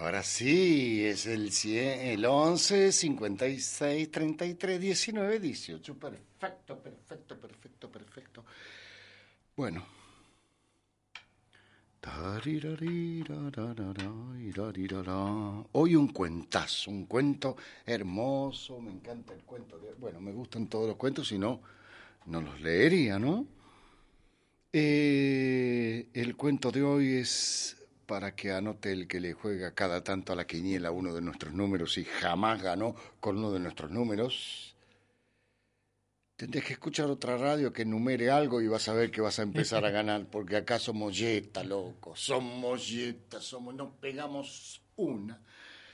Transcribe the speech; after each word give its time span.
Ahora 0.00 0.22
sí, 0.22 1.04
es 1.04 1.26
el, 1.26 1.52
100, 1.52 2.00
el 2.00 2.24
11, 2.24 2.90
56, 2.90 4.10
33, 4.10 4.80
19, 4.80 5.38
18. 5.38 5.94
Perfecto, 5.94 6.78
perfecto, 6.82 7.38
perfecto, 7.38 7.92
perfecto. 7.92 8.44
Bueno. 9.54 9.84
Hoy 15.72 15.96
un 15.96 16.08
cuentazo, 16.08 16.90
un 16.90 17.04
cuento 17.04 17.58
hermoso, 17.84 18.80
me 18.80 18.92
encanta 18.92 19.34
el 19.34 19.42
cuento. 19.42 19.78
De, 19.78 19.92
bueno, 19.98 20.18
me 20.18 20.32
gustan 20.32 20.66
todos 20.68 20.88
los 20.88 20.96
cuentos, 20.96 21.28
si 21.28 21.38
no, 21.38 21.60
no 22.24 22.40
los 22.40 22.58
leería, 22.62 23.18
¿no? 23.18 23.44
Eh, 24.72 26.08
el 26.14 26.36
cuento 26.36 26.70
de 26.70 26.82
hoy 26.82 27.16
es 27.16 27.79
para 28.10 28.34
que 28.34 28.50
anote 28.50 28.90
el 28.90 29.06
que 29.06 29.20
le 29.20 29.34
juega 29.34 29.72
cada 29.72 30.02
tanto 30.02 30.32
a 30.32 30.36
la 30.36 30.44
quiniela 30.44 30.90
uno 30.90 31.14
de 31.14 31.20
nuestros 31.20 31.54
números 31.54 31.96
y 31.96 32.04
jamás 32.04 32.60
ganó 32.60 32.96
con 33.20 33.38
uno 33.38 33.52
de 33.52 33.60
nuestros 33.60 33.88
números. 33.92 34.74
Tendrás 36.34 36.64
que 36.64 36.72
escuchar 36.72 37.06
otra 37.08 37.36
radio 37.36 37.72
que 37.72 37.84
numere 37.84 38.28
algo 38.28 38.60
y 38.60 38.66
vas 38.66 38.88
a 38.88 38.94
ver 38.94 39.12
que 39.12 39.20
vas 39.20 39.38
a 39.38 39.42
empezar 39.42 39.84
a 39.84 39.90
ganar, 39.98 40.26
porque 40.26 40.56
acá 40.56 40.80
somos 40.80 41.16
yeta, 41.16 41.62
loco, 41.62 42.16
somos 42.16 42.88
yeta, 42.88 43.40
somos, 43.40 43.76
no 43.76 43.92
pegamos 44.00 44.82
una. 44.96 45.40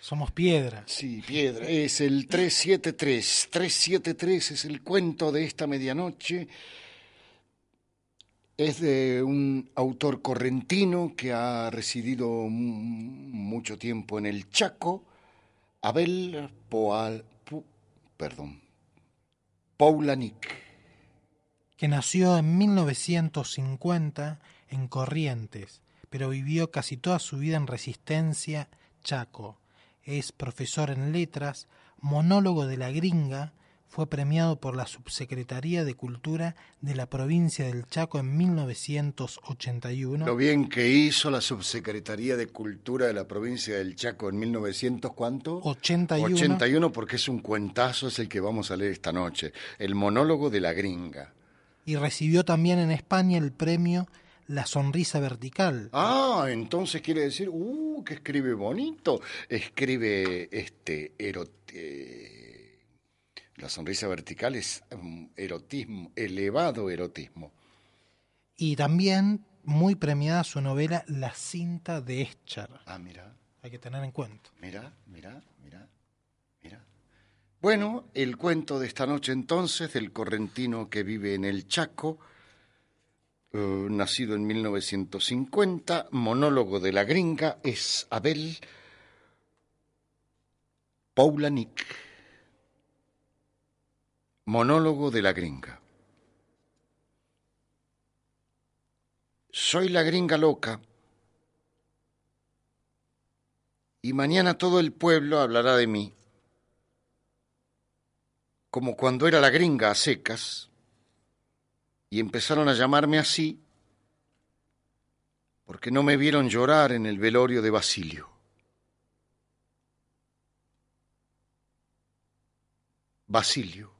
Somos 0.00 0.30
piedra. 0.30 0.84
Sí, 0.86 1.22
piedra. 1.26 1.68
Es 1.68 2.00
el 2.00 2.28
373. 2.28 3.48
373 3.50 4.52
es 4.52 4.64
el 4.64 4.80
cuento 4.80 5.32
de 5.32 5.44
esta 5.44 5.66
medianoche 5.66 6.48
es 8.56 8.80
de 8.80 9.22
un 9.22 9.70
autor 9.74 10.22
correntino 10.22 11.12
que 11.14 11.32
ha 11.32 11.70
residido 11.70 12.28
mucho 12.48 13.76
tiempo 13.78 14.18
en 14.18 14.26
el 14.26 14.48
Chaco, 14.48 15.04
Abel 15.82 16.48
Poal, 16.68 17.24
perdón, 18.16 18.62
Paulanik. 19.76 20.48
Que 21.76 21.88
nació 21.88 22.38
en 22.38 22.56
1950 22.56 24.40
en 24.70 24.88
Corrientes, 24.88 25.82
pero 26.08 26.30
vivió 26.30 26.70
casi 26.70 26.96
toda 26.96 27.18
su 27.18 27.36
vida 27.36 27.58
en 27.58 27.66
Resistencia, 27.66 28.70
Chaco. 29.04 29.58
Es 30.02 30.32
profesor 30.32 30.90
en 30.90 31.12
letras, 31.12 31.68
monólogo 32.00 32.66
de 32.66 32.78
la 32.78 32.90
gringa, 32.90 33.52
fue 33.88 34.08
premiado 34.08 34.60
por 34.60 34.76
la 34.76 34.86
Subsecretaría 34.86 35.84
de 35.84 35.94
Cultura 35.94 36.54
de 36.80 36.94
la 36.94 37.06
provincia 37.06 37.66
del 37.66 37.86
Chaco 37.86 38.18
en 38.18 38.36
1981. 38.36 40.26
Lo 40.26 40.36
bien 40.36 40.68
que 40.68 40.88
hizo 40.88 41.30
la 41.30 41.40
Subsecretaría 41.40 42.36
de 42.36 42.48
Cultura 42.48 43.06
de 43.06 43.14
la 43.14 43.26
provincia 43.26 43.76
del 43.76 43.96
Chaco 43.96 44.28
en 44.28 44.38
1900, 44.38 45.12
¿cuánto? 45.12 45.60
81. 45.62 46.34
81 46.34 46.92
porque 46.92 47.16
es 47.16 47.28
un 47.28 47.38
cuentazo, 47.38 48.08
es 48.08 48.18
el 48.18 48.28
que 48.28 48.40
vamos 48.40 48.70
a 48.70 48.76
leer 48.76 48.92
esta 48.92 49.12
noche, 49.12 49.52
el 49.78 49.94
monólogo 49.94 50.50
de 50.50 50.60
la 50.60 50.72
gringa. 50.72 51.32
Y 51.84 51.96
recibió 51.96 52.44
también 52.44 52.78
en 52.78 52.90
España 52.90 53.38
el 53.38 53.52
premio 53.52 54.08
La 54.48 54.66
Sonrisa 54.66 55.20
Vertical. 55.20 55.88
Ah, 55.92 56.46
entonces 56.50 57.00
quiere 57.00 57.22
decir, 57.22 57.48
uh, 57.48 58.02
que 58.04 58.14
escribe 58.14 58.54
bonito, 58.54 59.20
escribe 59.48 60.48
este 60.50 61.12
erote 61.18 62.35
la 63.56 63.68
sonrisa 63.68 64.06
vertical 64.06 64.54
es 64.54 64.82
un 64.90 65.32
erotismo, 65.36 66.12
elevado 66.14 66.90
erotismo. 66.90 67.52
Y 68.56 68.76
también 68.76 69.44
muy 69.64 69.94
premiada 69.94 70.44
su 70.44 70.60
novela 70.60 71.04
La 71.08 71.34
cinta 71.34 72.00
de 72.00 72.22
Escher. 72.22 72.70
Ah, 72.86 72.98
mira. 72.98 73.34
Hay 73.62 73.70
que 73.70 73.78
tener 73.78 74.02
en 74.04 74.12
cuenta. 74.12 74.50
Mira, 74.60 74.92
mira, 75.06 75.42
mira, 75.62 75.88
mira. 76.62 76.84
Bueno, 77.60 78.08
el 78.14 78.36
cuento 78.36 78.78
de 78.78 78.86
esta 78.86 79.06
noche 79.06 79.32
entonces 79.32 79.92
del 79.92 80.12
correntino 80.12 80.88
que 80.88 81.02
vive 81.02 81.34
en 81.34 81.44
el 81.44 81.66
Chaco, 81.66 82.18
eh, 83.52 83.58
nacido 83.58 84.36
en 84.36 84.46
1950, 84.46 86.08
monólogo 86.12 86.78
de 86.78 86.92
la 86.92 87.04
gringa, 87.04 87.58
es 87.64 88.06
Abel 88.10 88.58
Paulanik. 91.14 92.05
Monólogo 94.48 95.10
de 95.10 95.22
la 95.22 95.32
gringa. 95.32 95.80
Soy 99.50 99.88
la 99.88 100.04
gringa 100.04 100.38
loca 100.38 100.80
y 104.02 104.12
mañana 104.12 104.56
todo 104.56 104.78
el 104.78 104.92
pueblo 104.92 105.40
hablará 105.40 105.76
de 105.76 105.88
mí, 105.88 106.14
como 108.70 108.96
cuando 108.96 109.26
era 109.26 109.40
la 109.40 109.50
gringa 109.50 109.90
a 109.90 109.96
secas, 109.96 110.70
y 112.08 112.20
empezaron 112.20 112.68
a 112.68 112.74
llamarme 112.74 113.18
así 113.18 113.60
porque 115.64 115.90
no 115.90 116.04
me 116.04 116.16
vieron 116.16 116.48
llorar 116.48 116.92
en 116.92 117.06
el 117.06 117.18
velorio 117.18 117.62
de 117.62 117.70
Basilio. 117.70 118.30
Basilio 123.26 123.95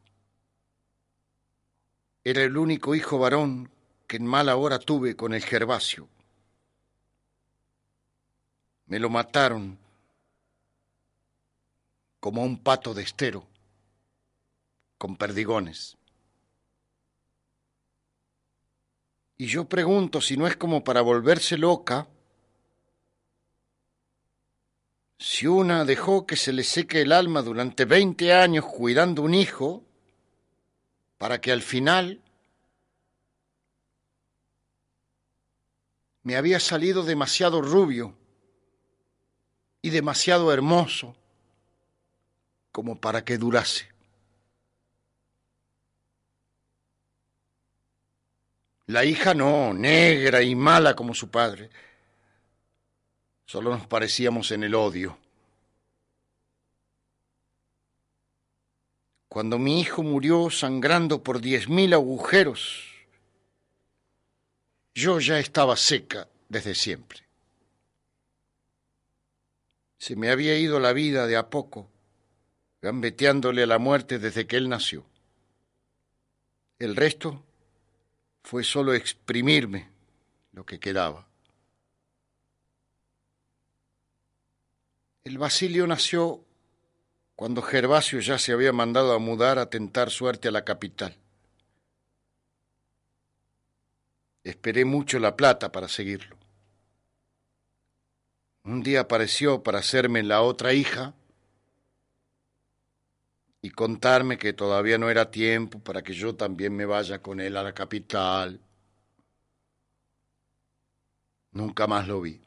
era 2.29 2.43
el 2.43 2.57
único 2.57 2.97
hijo 2.97 3.21
varón 3.21 3.71
que 4.09 4.17
en 4.17 4.27
mala 4.27 4.57
hora 4.57 4.81
tuve 4.81 5.15
con 5.15 5.33
el 5.33 5.45
Gervasio. 5.45 6.09
Me 8.87 8.99
lo 8.99 9.09
mataron 9.09 9.79
como 12.19 12.43
un 12.43 12.59
pato 12.59 12.95
de 12.95 13.05
estero, 13.05 13.47
con 14.99 15.15
perdigones. 15.15 15.97
Y 19.37 19.47
yo 19.47 19.67
pregunto 19.67 20.21
si 20.21 20.37
no 20.37 20.49
es 20.49 20.57
como 20.57 20.83
para 20.83 21.03
volverse 21.03 21.57
loca, 21.57 22.09
si 25.17 25.47
una 25.47 25.85
dejó 25.85 26.27
que 26.27 26.35
se 26.35 26.53
le 26.53 26.65
seque 26.65 27.03
el 27.03 27.13
alma 27.13 27.43
durante 27.43 27.85
veinte 27.85 28.33
años 28.33 28.65
cuidando 28.65 29.23
un 29.23 29.35
hijo, 29.35 29.86
para 31.19 31.41
que 31.41 31.53
al 31.53 31.63
final 31.63 32.21
me 36.23 36.37
había 36.37 36.61
salido 36.61 37.05
demasiado 37.05 37.63
rubio 37.63 38.15
y 39.81 39.91
demasiado 39.91 40.53
hermoso 40.53 41.17
como 42.73 43.01
para 43.01 43.25
que 43.25 43.39
durase. 43.39 43.89
La 48.87 49.05
hija 49.05 49.35
no, 49.35 49.73
negra 49.73 50.43
y 50.43 50.55
mala 50.55 50.95
como 50.95 51.15
su 51.15 51.31
padre. 51.31 51.71
Solo 53.45 53.71
nos 53.71 53.87
parecíamos 53.87 54.51
en 54.51 54.65
el 54.65 54.75
odio. 54.75 55.19
Cuando 59.29 59.59
mi 59.59 59.81
hijo 59.81 60.03
murió 60.03 60.51
sangrando 60.51 61.23
por 61.23 61.41
diez 61.41 61.69
mil 61.69 61.93
agujeros, 61.93 62.85
yo 64.95 65.21
ya 65.21 65.39
estaba 65.39 65.77
seca 65.77 66.29
desde 66.49 66.75
siempre. 66.75 67.21
Se 69.99 70.17
me 70.17 70.31
había 70.31 70.57
ido 70.59 70.81
la 70.81 70.93
vida 70.93 71.27
de 71.27 71.37
a 71.37 71.51
poco, 71.51 71.91
gambeteándole 72.81 73.63
a 73.63 73.67
la 73.67 73.79
muerte 73.79 74.19
desde 74.19 74.47
que 74.47 74.57
él 74.57 74.69
nació. 74.69 75.05
El 76.79 76.95
resto 76.95 77.45
fue 78.43 78.63
solo 78.63 78.95
exprimirme 78.95 79.91
lo 80.53 80.65
que 80.65 80.79
quedaba. 80.79 81.27
El 85.25 85.39
Basilio 85.39 85.87
nació 85.87 86.46
cuando 87.37 87.61
Gervasio 87.61 88.19
ya 88.21 88.39
se 88.39 88.53
había 88.53 88.73
mandado 88.73 89.13
a 89.13 89.19
mudar 89.19 89.59
a 89.59 89.69
tentar 89.69 90.11
suerte 90.11 90.49
a 90.49 90.51
la 90.51 90.65
capital. 90.65 91.15
Esperé 94.43 94.87
mucho 94.87 95.19
la 95.19 95.37
plata 95.37 95.71
para 95.71 95.87
seguirlo. 95.87 96.37
Un 98.65 98.83
día 98.83 99.01
apareció 99.01 99.63
para 99.63 99.81
hacerme 99.81 100.23
la 100.23 100.41
otra 100.41 100.73
hija 100.73 101.15
y 103.61 103.71
contarme 103.71 104.39
que 104.39 104.53
todavía 104.53 104.97
no 104.97 105.11
era 105.11 105.31
tiempo 105.31 105.79
para 105.81 106.03
que 106.03 106.15
yo 106.15 106.35
también 106.35 106.75
me 106.75 106.87
vaya 106.87 107.21
con 107.21 107.41
él 107.41 107.57
a 107.57 107.63
la 107.63 107.75
capital. 107.75 108.61
Nunca 111.53 111.87
más 111.87 112.09
lo 112.09 112.21
vi. 112.21 112.46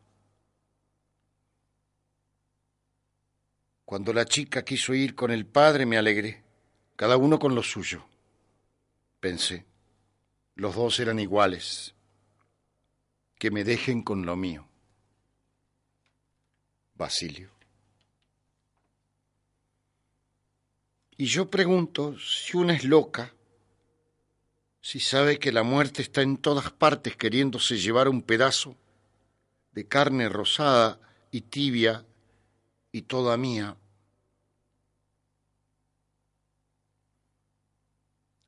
Cuando 3.89 4.13
la 4.13 4.25
chica 4.25 4.63
quiso 4.63 4.93
ir 4.93 5.15
con 5.15 5.31
el 5.31 5.47
padre 5.47 5.87
me 5.87 5.97
alegré, 5.97 6.43
cada 6.95 7.17
uno 7.17 7.39
con 7.39 7.55
lo 7.55 7.63
suyo. 7.63 8.05
Pensé, 9.19 9.65
los 10.53 10.75
dos 10.75 10.99
eran 10.99 11.17
iguales, 11.17 11.95
que 13.39 13.49
me 13.49 13.63
dejen 13.63 14.03
con 14.03 14.27
lo 14.27 14.35
mío. 14.35 14.69
Basilio. 16.93 17.49
Y 21.17 21.25
yo 21.25 21.49
pregunto 21.49 22.15
si 22.19 22.57
una 22.57 22.75
es 22.75 22.83
loca, 22.83 23.33
si 24.81 24.99
sabe 24.99 25.39
que 25.39 25.51
la 25.51 25.63
muerte 25.63 26.03
está 26.03 26.21
en 26.21 26.37
todas 26.37 26.69
partes 26.71 27.17
queriéndose 27.17 27.79
llevar 27.79 28.07
un 28.07 28.21
pedazo 28.21 28.75
de 29.71 29.87
carne 29.87 30.29
rosada 30.29 30.99
y 31.31 31.41
tibia 31.41 32.05
y 32.91 33.03
toda 33.03 33.37
mía. 33.37 33.75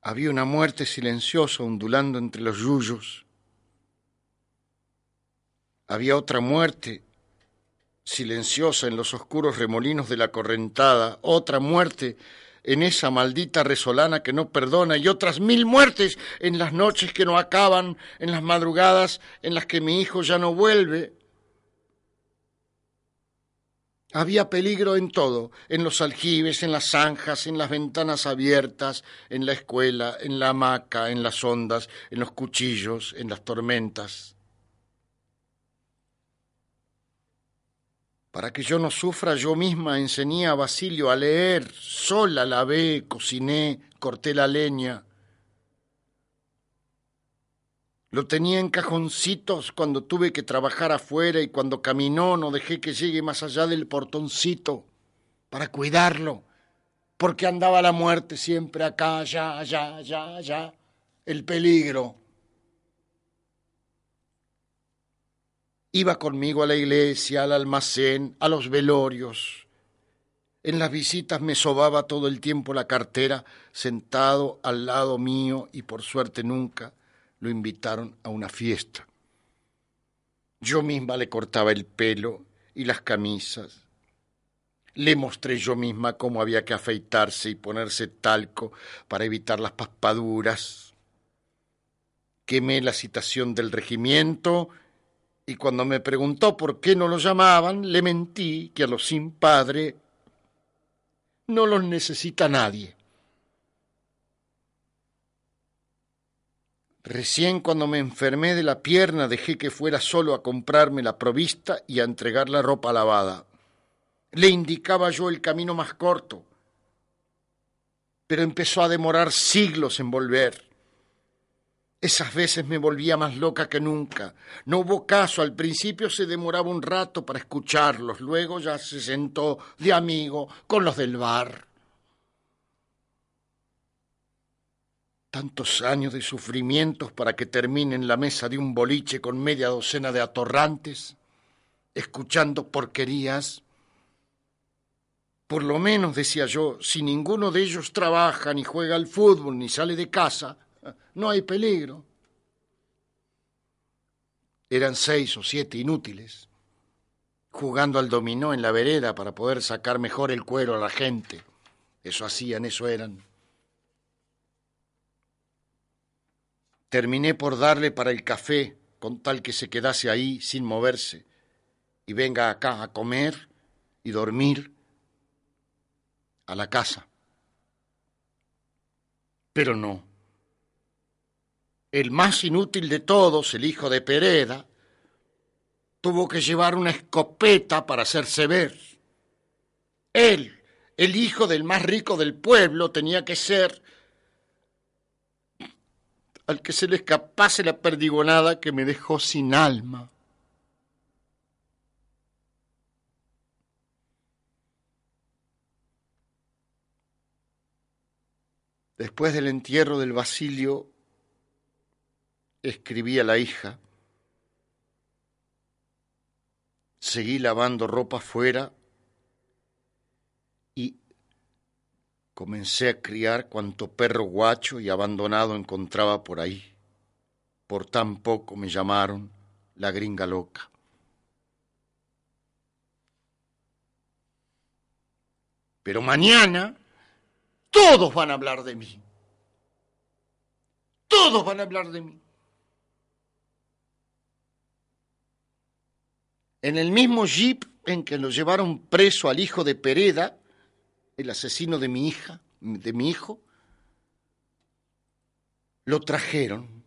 Había 0.01 0.31
una 0.31 0.45
muerte 0.45 0.85
silenciosa 0.85 1.63
ondulando 1.63 2.17
entre 2.17 2.41
los 2.41 2.57
yuyos. 2.57 3.25
Había 5.87 6.17
otra 6.17 6.39
muerte 6.39 7.03
silenciosa 8.03 8.87
en 8.87 8.95
los 8.95 9.13
oscuros 9.13 9.57
remolinos 9.57 10.09
de 10.09 10.17
la 10.17 10.29
correntada, 10.29 11.19
otra 11.21 11.59
muerte 11.59 12.17
en 12.63 12.83
esa 12.83 13.09
maldita 13.09 13.63
resolana 13.63 14.23
que 14.23 14.33
no 14.33 14.49
perdona 14.49 14.97
y 14.97 15.07
otras 15.07 15.39
mil 15.39 15.65
muertes 15.65 16.17
en 16.39 16.57
las 16.57 16.73
noches 16.73 17.13
que 17.13 17.25
no 17.25 17.37
acaban, 17.37 17.97
en 18.19 18.31
las 18.31 18.41
madrugadas 18.41 19.21
en 19.41 19.53
las 19.53 19.65
que 19.65 19.81
mi 19.81 20.01
hijo 20.01 20.21
ya 20.21 20.37
no 20.37 20.53
vuelve. 20.53 21.13
Había 24.13 24.49
peligro 24.49 24.97
en 24.97 25.09
todo, 25.09 25.51
en 25.69 25.83
los 25.83 26.01
aljibes, 26.01 26.63
en 26.63 26.71
las 26.71 26.91
zanjas, 26.91 27.47
en 27.47 27.57
las 27.57 27.69
ventanas 27.69 28.25
abiertas, 28.25 29.03
en 29.29 29.45
la 29.45 29.53
escuela, 29.53 30.17
en 30.19 30.37
la 30.37 30.49
hamaca, 30.49 31.11
en 31.11 31.23
las 31.23 31.43
ondas, 31.43 31.89
en 32.09 32.19
los 32.19 32.31
cuchillos, 32.31 33.15
en 33.17 33.29
las 33.29 33.45
tormentas. 33.45 34.35
Para 38.31 38.51
que 38.51 38.63
yo 38.63 38.79
no 38.79 38.91
sufra, 38.91 39.35
yo 39.35 39.55
misma 39.55 39.99
enseñé 39.99 40.47
a 40.47 40.55
Basilio 40.55 41.09
a 41.09 41.15
leer, 41.15 41.71
sola 41.73 42.45
lavé, 42.45 43.05
cociné, 43.07 43.79
corté 43.99 44.33
la 44.33 44.47
leña. 44.47 45.03
Lo 48.11 48.27
tenía 48.27 48.59
en 48.59 48.69
cajoncitos 48.69 49.71
cuando 49.71 50.03
tuve 50.03 50.33
que 50.33 50.43
trabajar 50.43 50.91
afuera 50.91 51.39
y 51.39 51.47
cuando 51.47 51.81
caminó 51.81 52.35
no 52.35 52.51
dejé 52.51 52.81
que 52.81 52.93
llegue 52.93 53.21
más 53.21 53.41
allá 53.41 53.67
del 53.67 53.87
portoncito 53.87 54.85
para 55.49 55.71
cuidarlo, 55.71 56.43
porque 57.15 57.47
andaba 57.47 57.81
la 57.81 57.93
muerte 57.93 58.35
siempre 58.35 58.83
acá, 58.83 59.19
allá, 59.19 59.57
allá, 59.57 59.95
allá, 59.95 60.35
allá, 60.35 60.73
el 61.25 61.45
peligro. 61.45 62.15
Iba 65.93 66.19
conmigo 66.19 66.63
a 66.63 66.67
la 66.67 66.75
iglesia, 66.75 67.43
al 67.43 67.53
almacén, 67.53 68.35
a 68.41 68.49
los 68.49 68.69
velorios. 68.69 69.67
En 70.63 70.79
las 70.79 70.91
visitas 70.91 71.39
me 71.39 71.55
sobaba 71.55 72.03
todo 72.03 72.27
el 72.27 72.41
tiempo 72.41 72.73
la 72.73 72.87
cartera, 72.87 73.45
sentado 73.71 74.59
al 74.63 74.85
lado 74.85 75.17
mío 75.17 75.69
y 75.71 75.83
por 75.83 76.01
suerte 76.01 76.43
nunca 76.43 76.93
lo 77.41 77.49
invitaron 77.49 78.15
a 78.23 78.29
una 78.29 78.47
fiesta. 78.47 79.05
Yo 80.61 80.81
misma 80.83 81.17
le 81.17 81.27
cortaba 81.27 81.71
el 81.71 81.85
pelo 81.85 82.45
y 82.73 82.85
las 82.85 83.01
camisas. 83.01 83.87
Le 84.93 85.15
mostré 85.15 85.57
yo 85.57 85.75
misma 85.75 86.13
cómo 86.13 86.41
había 86.41 86.63
que 86.63 86.73
afeitarse 86.73 87.49
y 87.49 87.55
ponerse 87.55 88.07
talco 88.07 88.71
para 89.07 89.25
evitar 89.25 89.59
las 89.59 89.71
paspaduras. 89.71 90.93
Quemé 92.45 92.79
la 92.81 92.93
citación 92.93 93.55
del 93.55 93.71
regimiento 93.71 94.69
y 95.45 95.55
cuando 95.55 95.83
me 95.83 95.99
preguntó 95.99 96.55
por 96.55 96.79
qué 96.79 96.95
no 96.95 97.07
lo 97.07 97.17
llamaban, 97.17 97.91
le 97.91 98.01
mentí 98.03 98.71
que 98.75 98.83
a 98.83 98.87
los 98.87 99.07
sin 99.07 99.31
padre 99.31 99.95
no 101.47 101.65
los 101.65 101.83
necesita 101.83 102.47
nadie. 102.47 102.95
Recién 107.03 107.61
cuando 107.61 107.87
me 107.87 107.97
enfermé 107.97 108.53
de 108.53 108.63
la 108.63 108.81
pierna 108.81 109.27
dejé 109.27 109.57
que 109.57 109.71
fuera 109.71 109.99
solo 109.99 110.33
a 110.33 110.43
comprarme 110.43 111.01
la 111.01 111.17
provista 111.17 111.81
y 111.87 111.99
a 111.99 112.03
entregar 112.03 112.47
la 112.47 112.61
ropa 112.61 112.93
lavada. 112.93 113.45
Le 114.33 114.47
indicaba 114.47 115.09
yo 115.09 115.29
el 115.29 115.41
camino 115.41 115.73
más 115.73 115.95
corto, 115.95 116.45
pero 118.27 118.43
empezó 118.43 118.83
a 118.83 118.89
demorar 118.89 119.31
siglos 119.31 119.99
en 119.99 120.11
volver. 120.11 120.63
Esas 121.99 122.33
veces 122.33 122.65
me 122.65 122.77
volvía 122.77 123.17
más 123.17 123.35
loca 123.35 123.67
que 123.67 123.79
nunca. 123.79 124.33
No 124.65 124.79
hubo 124.79 125.05
caso, 125.05 125.41
al 125.41 125.53
principio 125.53 126.09
se 126.09 126.25
demoraba 126.25 126.69
un 126.69 126.81
rato 126.81 127.25
para 127.25 127.39
escucharlos, 127.39 128.21
luego 128.21 128.59
ya 128.59 128.77
se 128.77 129.01
sentó 129.01 129.59
de 129.77 129.91
amigo 129.91 130.47
con 130.67 130.85
los 130.85 130.97
del 130.97 131.17
bar. 131.17 131.70
Tantos 135.31 135.81
años 135.81 136.11
de 136.11 136.21
sufrimientos 136.21 137.13
para 137.13 137.37
que 137.37 137.45
termine 137.45 137.95
en 137.95 138.05
la 138.05 138.17
mesa 138.17 138.49
de 138.49 138.57
un 138.57 138.73
boliche 138.73 139.21
con 139.21 139.41
media 139.41 139.69
docena 139.69 140.11
de 140.11 140.19
atorrantes, 140.19 141.15
escuchando 141.95 142.67
porquerías. 142.67 143.63
Por 145.47 145.63
lo 145.63 145.79
menos, 145.79 146.15
decía 146.15 146.45
yo, 146.47 146.77
si 146.81 147.01
ninguno 147.01 147.49
de 147.49 147.63
ellos 147.63 147.93
trabaja, 147.93 148.53
ni 148.53 148.65
juega 148.65 148.95
al 148.95 149.07
fútbol, 149.07 149.57
ni 149.57 149.69
sale 149.69 149.95
de 149.95 150.09
casa, 150.09 150.57
no 151.15 151.29
hay 151.29 151.41
peligro. 151.41 152.03
Eran 154.69 154.95
seis 154.95 155.35
o 155.37 155.43
siete 155.43 155.77
inútiles, 155.77 156.49
jugando 157.51 157.99
al 157.99 158.09
dominó 158.09 158.53
en 158.53 158.61
la 158.61 158.71
vereda 158.71 159.15
para 159.15 159.33
poder 159.33 159.61
sacar 159.61 159.97
mejor 159.97 160.31
el 160.31 160.43
cuero 160.43 160.75
a 160.75 160.79
la 160.79 160.89
gente. 160.89 161.41
Eso 162.03 162.25
hacían, 162.25 162.65
eso 162.65 162.87
eran. 162.87 163.30
Terminé 166.91 167.33
por 167.33 167.57
darle 167.57 167.89
para 167.89 168.11
el 168.11 168.23
café, 168.23 168.77
con 168.99 169.23
tal 169.23 169.41
que 169.41 169.53
se 169.53 169.67
quedase 169.67 170.11
ahí 170.11 170.39
sin 170.39 170.63
moverse, 170.63 171.25
y 172.05 172.13
venga 172.13 172.51
acá 172.51 172.83
a 172.83 172.93
comer 172.93 173.49
y 174.03 174.11
dormir 174.11 174.71
a 176.45 176.53
la 176.53 176.69
casa. 176.69 177.07
Pero 179.53 179.75
no 179.75 180.11
el 181.91 182.09
más 182.09 182.43
inútil 182.43 182.87
de 182.87 182.99
todos, 182.99 183.53
el 183.53 183.65
hijo 183.65 183.89
de 183.89 184.01
Pereda, 184.01 184.65
tuvo 185.99 186.27
que 186.27 186.41
llevar 186.41 186.75
una 186.75 186.89
escopeta 186.89 187.85
para 187.85 188.03
hacerse 188.03 188.47
ver. 188.47 188.77
Él, 190.13 190.61
el 190.95 191.15
hijo 191.15 191.47
del 191.47 191.63
más 191.63 191.81
rico 191.83 192.15
del 192.15 192.33
pueblo, 192.33 192.91
tenía 192.91 193.25
que 193.25 193.35
ser 193.35 193.81
al 196.47 196.61
que 196.61 196.73
se 196.73 196.87
le 196.87 196.97
escapase 196.97 197.63
la 197.63 197.77
perdigonada 197.77 198.59
que 198.59 198.71
me 198.71 198.85
dejó 198.85 199.19
sin 199.19 199.53
alma. 199.53 200.09
Después 208.97 209.33
del 209.33 209.47
entierro 209.47 209.97
del 209.97 210.13
Basilio, 210.13 210.87
escribí 212.61 213.17
a 213.17 213.23
la 213.23 213.39
hija, 213.39 213.79
seguí 216.99 217.39
lavando 217.39 217.87
ropa 217.87 218.19
fuera 218.19 218.71
y 220.75 221.00
comencé 222.41 222.89
a 222.89 222.99
criar 222.99 223.49
cuanto 223.49 223.87
perro 223.87 224.23
guacho 224.23 224.79
y 224.79 224.89
abandonado 224.89 225.55
encontraba 225.55 226.23
por 226.23 226.39
ahí. 226.39 226.73
Por 227.67 227.85
tan 227.85 228.17
poco 228.17 228.55
me 228.55 228.67
llamaron 228.67 229.29
la 229.75 229.91
gringa 229.91 230.25
loca. 230.25 230.67
Pero 235.83 236.01
mañana 236.01 236.75
todos 237.69 238.11
van 238.11 238.31
a 238.31 238.33
hablar 238.33 238.63
de 238.63 238.73
mí. 238.73 238.99
Todos 241.07 241.45
van 241.45 241.59
a 241.59 241.63
hablar 241.63 241.91
de 241.91 242.01
mí. 242.01 242.19
en 246.63 246.77
el 246.77 246.91
mismo 246.91 247.25
jeep 247.25 247.65
en 247.85 248.03
que 248.03 248.17
lo 248.17 248.29
llevaron 248.29 248.79
preso 248.79 249.29
al 249.29 249.39
hijo 249.39 249.63
de 249.63 249.73
Pereda, 249.75 250.37
el 251.21 251.29
asesino 251.29 251.79
de 251.79 251.87
mi 251.87 252.07
hija, 252.07 252.41
de 252.59 252.93
mi 252.93 253.09
hijo, 253.09 253.39
lo 255.85 255.99
trajeron 255.99 256.83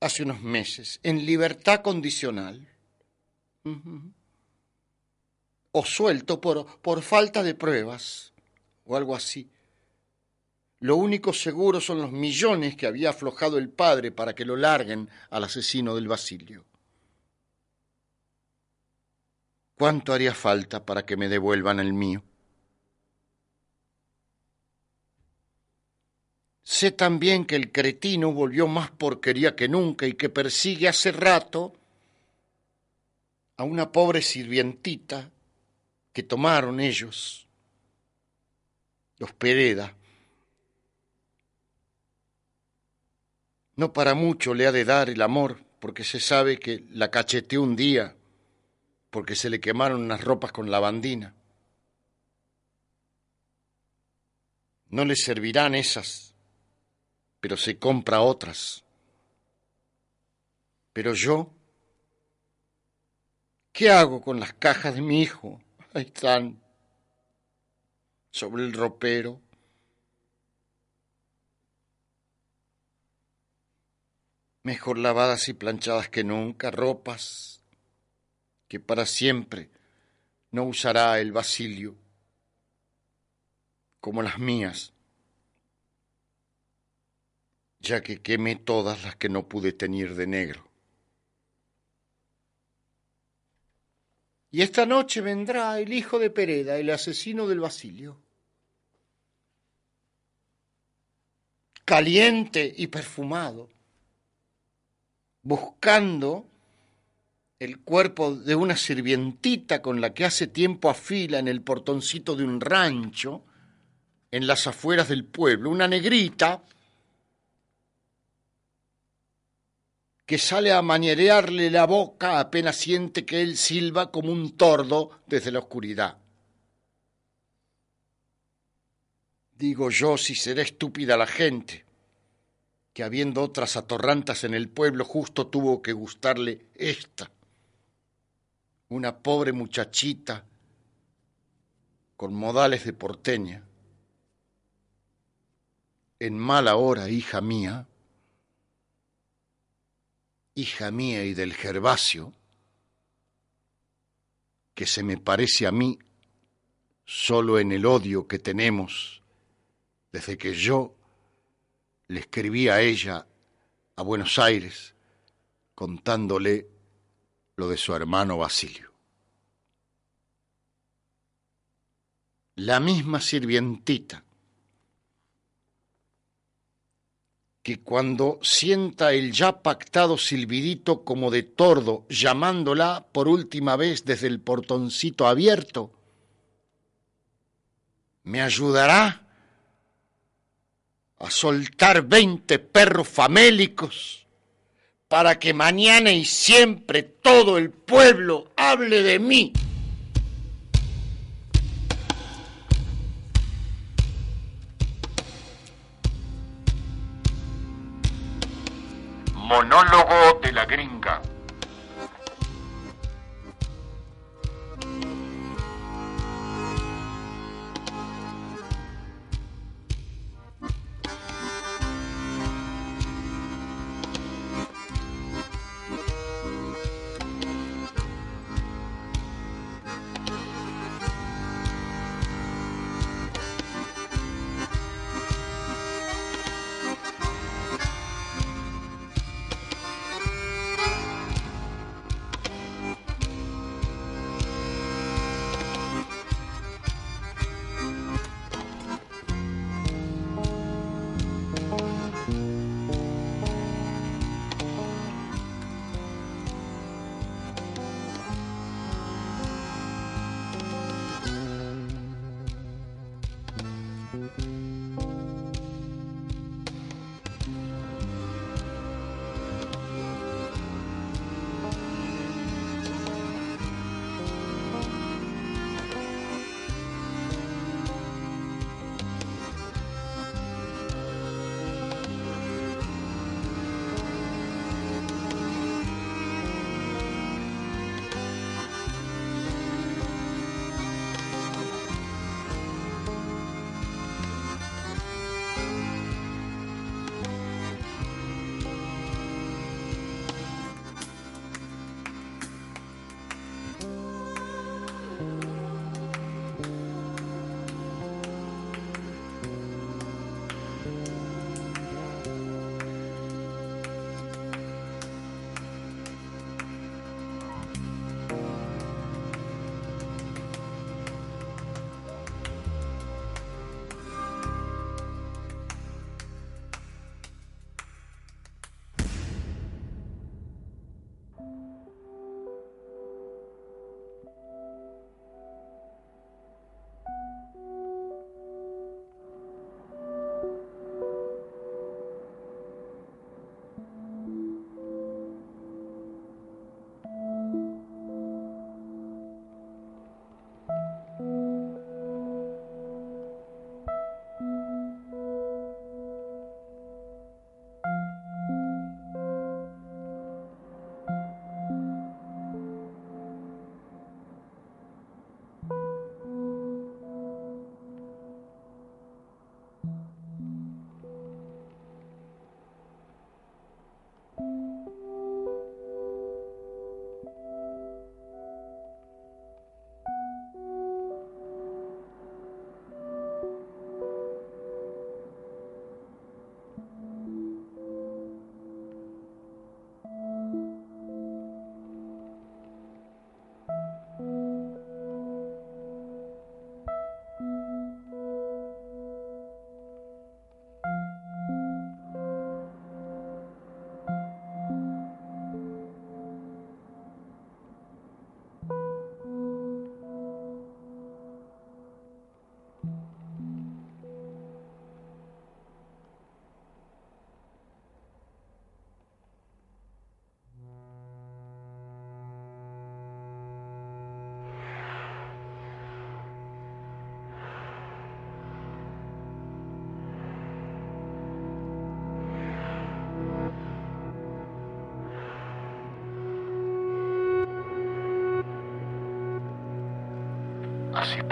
hace 0.00 0.24
unos 0.24 0.42
meses 0.42 0.98
en 1.02 1.24
libertad 1.24 1.80
condicional 1.80 2.68
o 5.70 5.84
suelto 5.84 6.40
por, 6.40 6.80
por 6.80 7.02
falta 7.02 7.42
de 7.42 7.54
pruebas 7.54 8.32
o 8.84 8.96
algo 8.96 9.14
así. 9.14 9.48
Lo 10.80 10.96
único 10.96 11.32
seguro 11.32 11.80
son 11.80 12.02
los 12.02 12.10
millones 12.10 12.76
que 12.76 12.88
había 12.88 13.10
aflojado 13.10 13.56
el 13.58 13.68
padre 13.68 14.10
para 14.10 14.34
que 14.34 14.44
lo 14.44 14.56
larguen 14.56 15.08
al 15.30 15.44
asesino 15.44 15.94
del 15.94 16.08
Basilio. 16.08 16.64
¿Cuánto 19.76 20.12
haría 20.12 20.34
falta 20.34 20.84
para 20.84 21.04
que 21.04 21.16
me 21.16 21.28
devuelvan 21.28 21.80
el 21.80 21.92
mío? 21.92 22.22
Sé 26.62 26.92
también 26.92 27.44
que 27.44 27.56
el 27.56 27.72
cretino 27.72 28.32
volvió 28.32 28.66
más 28.68 28.90
porquería 28.90 29.54
que 29.54 29.68
nunca 29.68 30.06
y 30.06 30.14
que 30.14 30.28
persigue 30.28 30.88
hace 30.88 31.12
rato 31.12 31.74
a 33.56 33.64
una 33.64 33.92
pobre 33.92 34.22
sirvientita 34.22 35.30
que 36.12 36.22
tomaron 36.22 36.80
ellos, 36.80 37.46
los 39.18 39.32
Pereda. 39.32 39.94
No 43.76 43.92
para 43.92 44.14
mucho 44.14 44.54
le 44.54 44.66
ha 44.66 44.72
de 44.72 44.84
dar 44.84 45.10
el 45.10 45.22
amor, 45.22 45.62
porque 45.80 46.04
se 46.04 46.20
sabe 46.20 46.58
que 46.58 46.84
la 46.90 47.10
cacheteó 47.10 47.62
un 47.62 47.74
día, 47.74 48.14
porque 49.12 49.36
se 49.36 49.50
le 49.50 49.60
quemaron 49.60 50.00
unas 50.00 50.24
ropas 50.24 50.52
con 50.52 50.70
lavandina. 50.70 51.34
No 54.88 55.04
le 55.04 55.16
servirán 55.16 55.74
esas, 55.74 56.34
pero 57.38 57.58
se 57.58 57.78
compra 57.78 58.22
otras. 58.22 58.82
Pero 60.94 61.12
yo, 61.12 61.52
¿qué 63.70 63.90
hago 63.90 64.22
con 64.22 64.40
las 64.40 64.54
cajas 64.54 64.94
de 64.94 65.02
mi 65.02 65.20
hijo? 65.20 65.60
Ahí 65.92 66.04
están, 66.04 66.62
sobre 68.30 68.64
el 68.64 68.72
ropero. 68.72 69.42
Mejor 74.62 74.96
lavadas 74.96 75.50
y 75.50 75.52
planchadas 75.52 76.08
que 76.08 76.24
nunca, 76.24 76.70
ropas 76.70 77.61
que 78.72 78.80
para 78.80 79.04
siempre 79.04 79.68
no 80.50 80.64
usará 80.64 81.20
el 81.20 81.30
Basilio, 81.30 81.94
como 84.00 84.22
las 84.22 84.38
mías, 84.38 84.94
ya 87.80 88.02
que 88.02 88.22
quemé 88.22 88.56
todas 88.56 89.04
las 89.04 89.14
que 89.16 89.28
no 89.28 89.46
pude 89.46 89.74
teñir 89.74 90.14
de 90.14 90.26
negro. 90.26 90.66
Y 94.50 94.62
esta 94.62 94.86
noche 94.86 95.20
vendrá 95.20 95.78
el 95.78 95.92
hijo 95.92 96.18
de 96.18 96.30
Pereda, 96.30 96.78
el 96.78 96.88
asesino 96.88 97.46
del 97.46 97.60
Basilio. 97.60 98.18
Caliente 101.84 102.72
y 102.74 102.86
perfumado, 102.86 103.68
buscando 105.42 106.46
el 107.62 107.78
cuerpo 107.78 108.34
de 108.34 108.56
una 108.56 108.76
sirvientita 108.76 109.80
con 109.80 110.00
la 110.00 110.12
que 110.12 110.24
hace 110.24 110.48
tiempo 110.48 110.90
afila 110.90 111.38
en 111.38 111.46
el 111.46 111.62
portoncito 111.62 112.34
de 112.34 112.42
un 112.42 112.60
rancho, 112.60 113.44
en 114.32 114.48
las 114.48 114.66
afueras 114.66 115.08
del 115.08 115.24
pueblo, 115.24 115.70
una 115.70 115.86
negrita 115.86 116.64
que 120.26 120.38
sale 120.38 120.72
a 120.72 120.82
manierearle 120.82 121.70
la 121.70 121.86
boca 121.86 122.40
apenas 122.40 122.74
siente 122.74 123.24
que 123.24 123.42
él 123.42 123.56
silba 123.56 124.10
como 124.10 124.32
un 124.32 124.56
tordo 124.56 125.20
desde 125.28 125.52
la 125.52 125.60
oscuridad. 125.60 126.18
Digo 129.56 129.88
yo 129.88 130.18
si 130.18 130.34
será 130.34 130.62
estúpida 130.62 131.16
la 131.16 131.28
gente, 131.28 131.84
que 132.92 133.04
habiendo 133.04 133.40
otras 133.40 133.76
atorrantas 133.76 134.42
en 134.42 134.54
el 134.54 134.68
pueblo 134.68 135.04
justo 135.04 135.46
tuvo 135.46 135.80
que 135.80 135.92
gustarle 135.92 136.66
esta, 136.74 137.30
una 138.92 139.18
pobre 139.18 139.52
muchachita 139.52 140.44
con 142.16 142.34
modales 142.34 142.84
de 142.84 142.92
porteña. 142.92 143.64
En 146.18 146.38
mala 146.38 146.76
hora, 146.76 147.08
hija 147.08 147.40
mía, 147.40 147.88
hija 150.54 150.90
mía 150.90 151.24
y 151.24 151.34
del 151.34 151.54
Gervasio, 151.54 152.32
que 154.74 154.86
se 154.86 155.02
me 155.02 155.16
parece 155.16 155.66
a 155.66 155.72
mí 155.72 155.98
solo 157.04 157.58
en 157.58 157.72
el 157.72 157.86
odio 157.86 158.28
que 158.28 158.38
tenemos 158.38 159.22
desde 160.12 160.38
que 160.38 160.54
yo 160.54 160.94
le 162.08 162.20
escribí 162.20 162.68
a 162.68 162.80
ella 162.80 163.26
a 163.96 164.02
Buenos 164.02 164.38
Aires 164.38 164.94
contándole 165.74 166.71
de 167.68 167.76
su 167.76 167.94
hermano 167.94 168.38
Basilio. 168.38 168.92
La 172.56 172.80
misma 172.80 173.20
sirvientita 173.20 174.24
que 177.62 177.80
cuando 177.80 178.40
sienta 178.42 179.12
el 179.12 179.32
ya 179.32 179.62
pactado 179.62 180.18
silbidito 180.18 181.04
como 181.04 181.30
de 181.30 181.44
tordo 181.44 182.04
llamándola 182.08 183.06
por 183.12 183.28
última 183.28 183.76
vez 183.76 184.04
desde 184.04 184.26
el 184.26 184.40
portoncito 184.40 185.28
abierto, 185.28 185.92
me 188.24 188.42
ayudará 188.42 189.26
a 191.18 191.30
soltar 191.30 192.02
veinte 192.02 192.58
perros 192.58 193.08
famélicos 193.08 194.21
para 195.12 195.38
que 195.38 195.52
mañana 195.52 196.10
y 196.10 196.24
siempre 196.24 197.02
todo 197.02 197.58
el 197.58 197.68
pueblo 197.68 198.48
hable 198.56 199.02
de 199.02 199.18
mí. 199.18 199.52
Monólogo 209.34 210.40
de 210.42 210.52
la 210.52 210.64
gringa. 210.64 211.20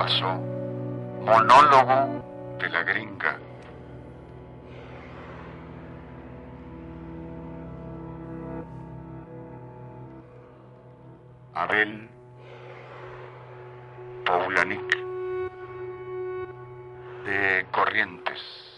Pasó. 0.00 0.34
Monólogo 1.26 2.56
de 2.58 2.70
la 2.70 2.82
gringa. 2.84 3.38
Abel 11.52 12.08
Paulanik 14.24 14.96
de 17.26 17.66
Corrientes 17.70 18.69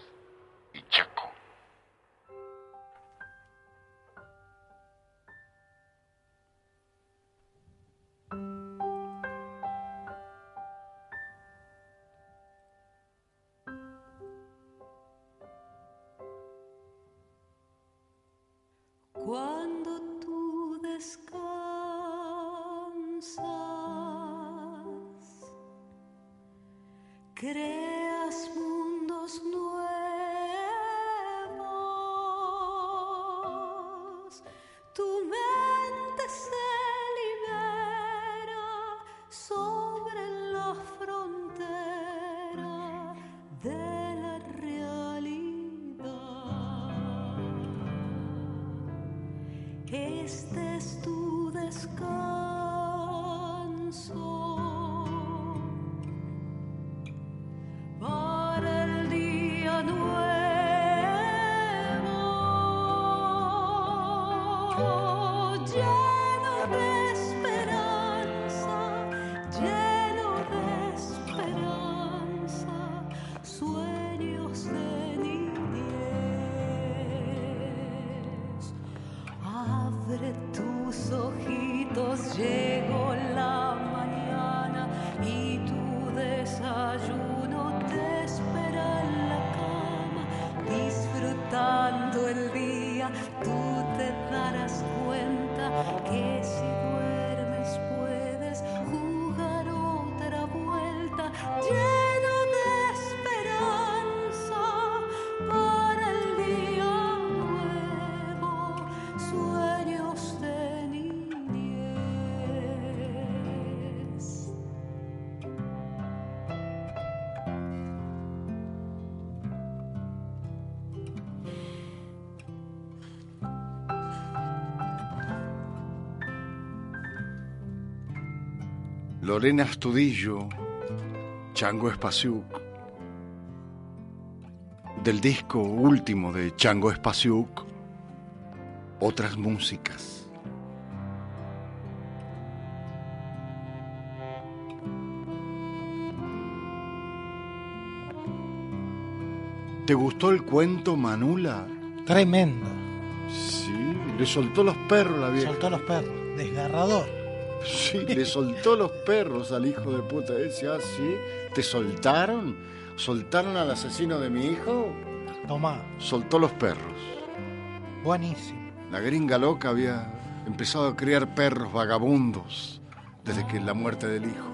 Lorena 129.32 129.62
Astudillo, 129.62 130.46
Chango 131.54 131.88
Espasiuk, 131.88 132.44
del 135.02 135.22
disco 135.22 135.58
último 135.58 136.34
de 136.34 136.54
Chango 136.54 136.92
Espasiuk, 136.92 137.64
otras 139.00 139.38
músicas. 139.38 140.28
¿Te 149.86 149.94
gustó 149.94 150.28
el 150.28 150.42
cuento, 150.42 150.94
Manula? 150.94 151.66
Tremendo. 152.04 152.66
Sí, 153.30 153.96
le 154.18 154.26
soltó 154.26 154.62
los 154.62 154.76
perros 154.90 155.18
la 155.18 155.30
vieja. 155.30 155.48
Soltó 155.48 155.70
los 155.70 155.80
perros. 155.80 156.12
Desgarrador. 156.36 157.22
Sí, 157.64 157.98
le 157.98 158.24
soltó 158.24 158.76
los 158.76 158.91
perros 159.04 159.52
al 159.52 159.66
hijo 159.66 159.92
de 159.92 160.02
puta 160.02 160.38
ese. 160.38 160.68
Ah, 160.68 160.78
sí. 160.80 161.16
¿Te 161.54 161.62
soltaron? 161.62 162.56
¿Soltaron 162.96 163.56
al 163.56 163.70
asesino 163.70 164.18
de 164.18 164.30
mi 164.30 164.46
hijo? 164.46 164.92
Tomá. 165.48 165.82
Soltó 165.98 166.38
los 166.38 166.52
perros. 166.52 166.98
Buenísimo. 168.04 168.60
La 168.90 169.00
gringa 169.00 169.38
loca 169.38 169.70
había 169.70 170.12
empezado 170.46 170.88
a 170.88 170.96
criar 170.96 171.34
perros 171.34 171.72
vagabundos 171.72 172.80
desde 173.24 173.46
que 173.46 173.60
la 173.60 173.74
muerte 173.74 174.06
del 174.06 174.26
hijo. 174.26 174.52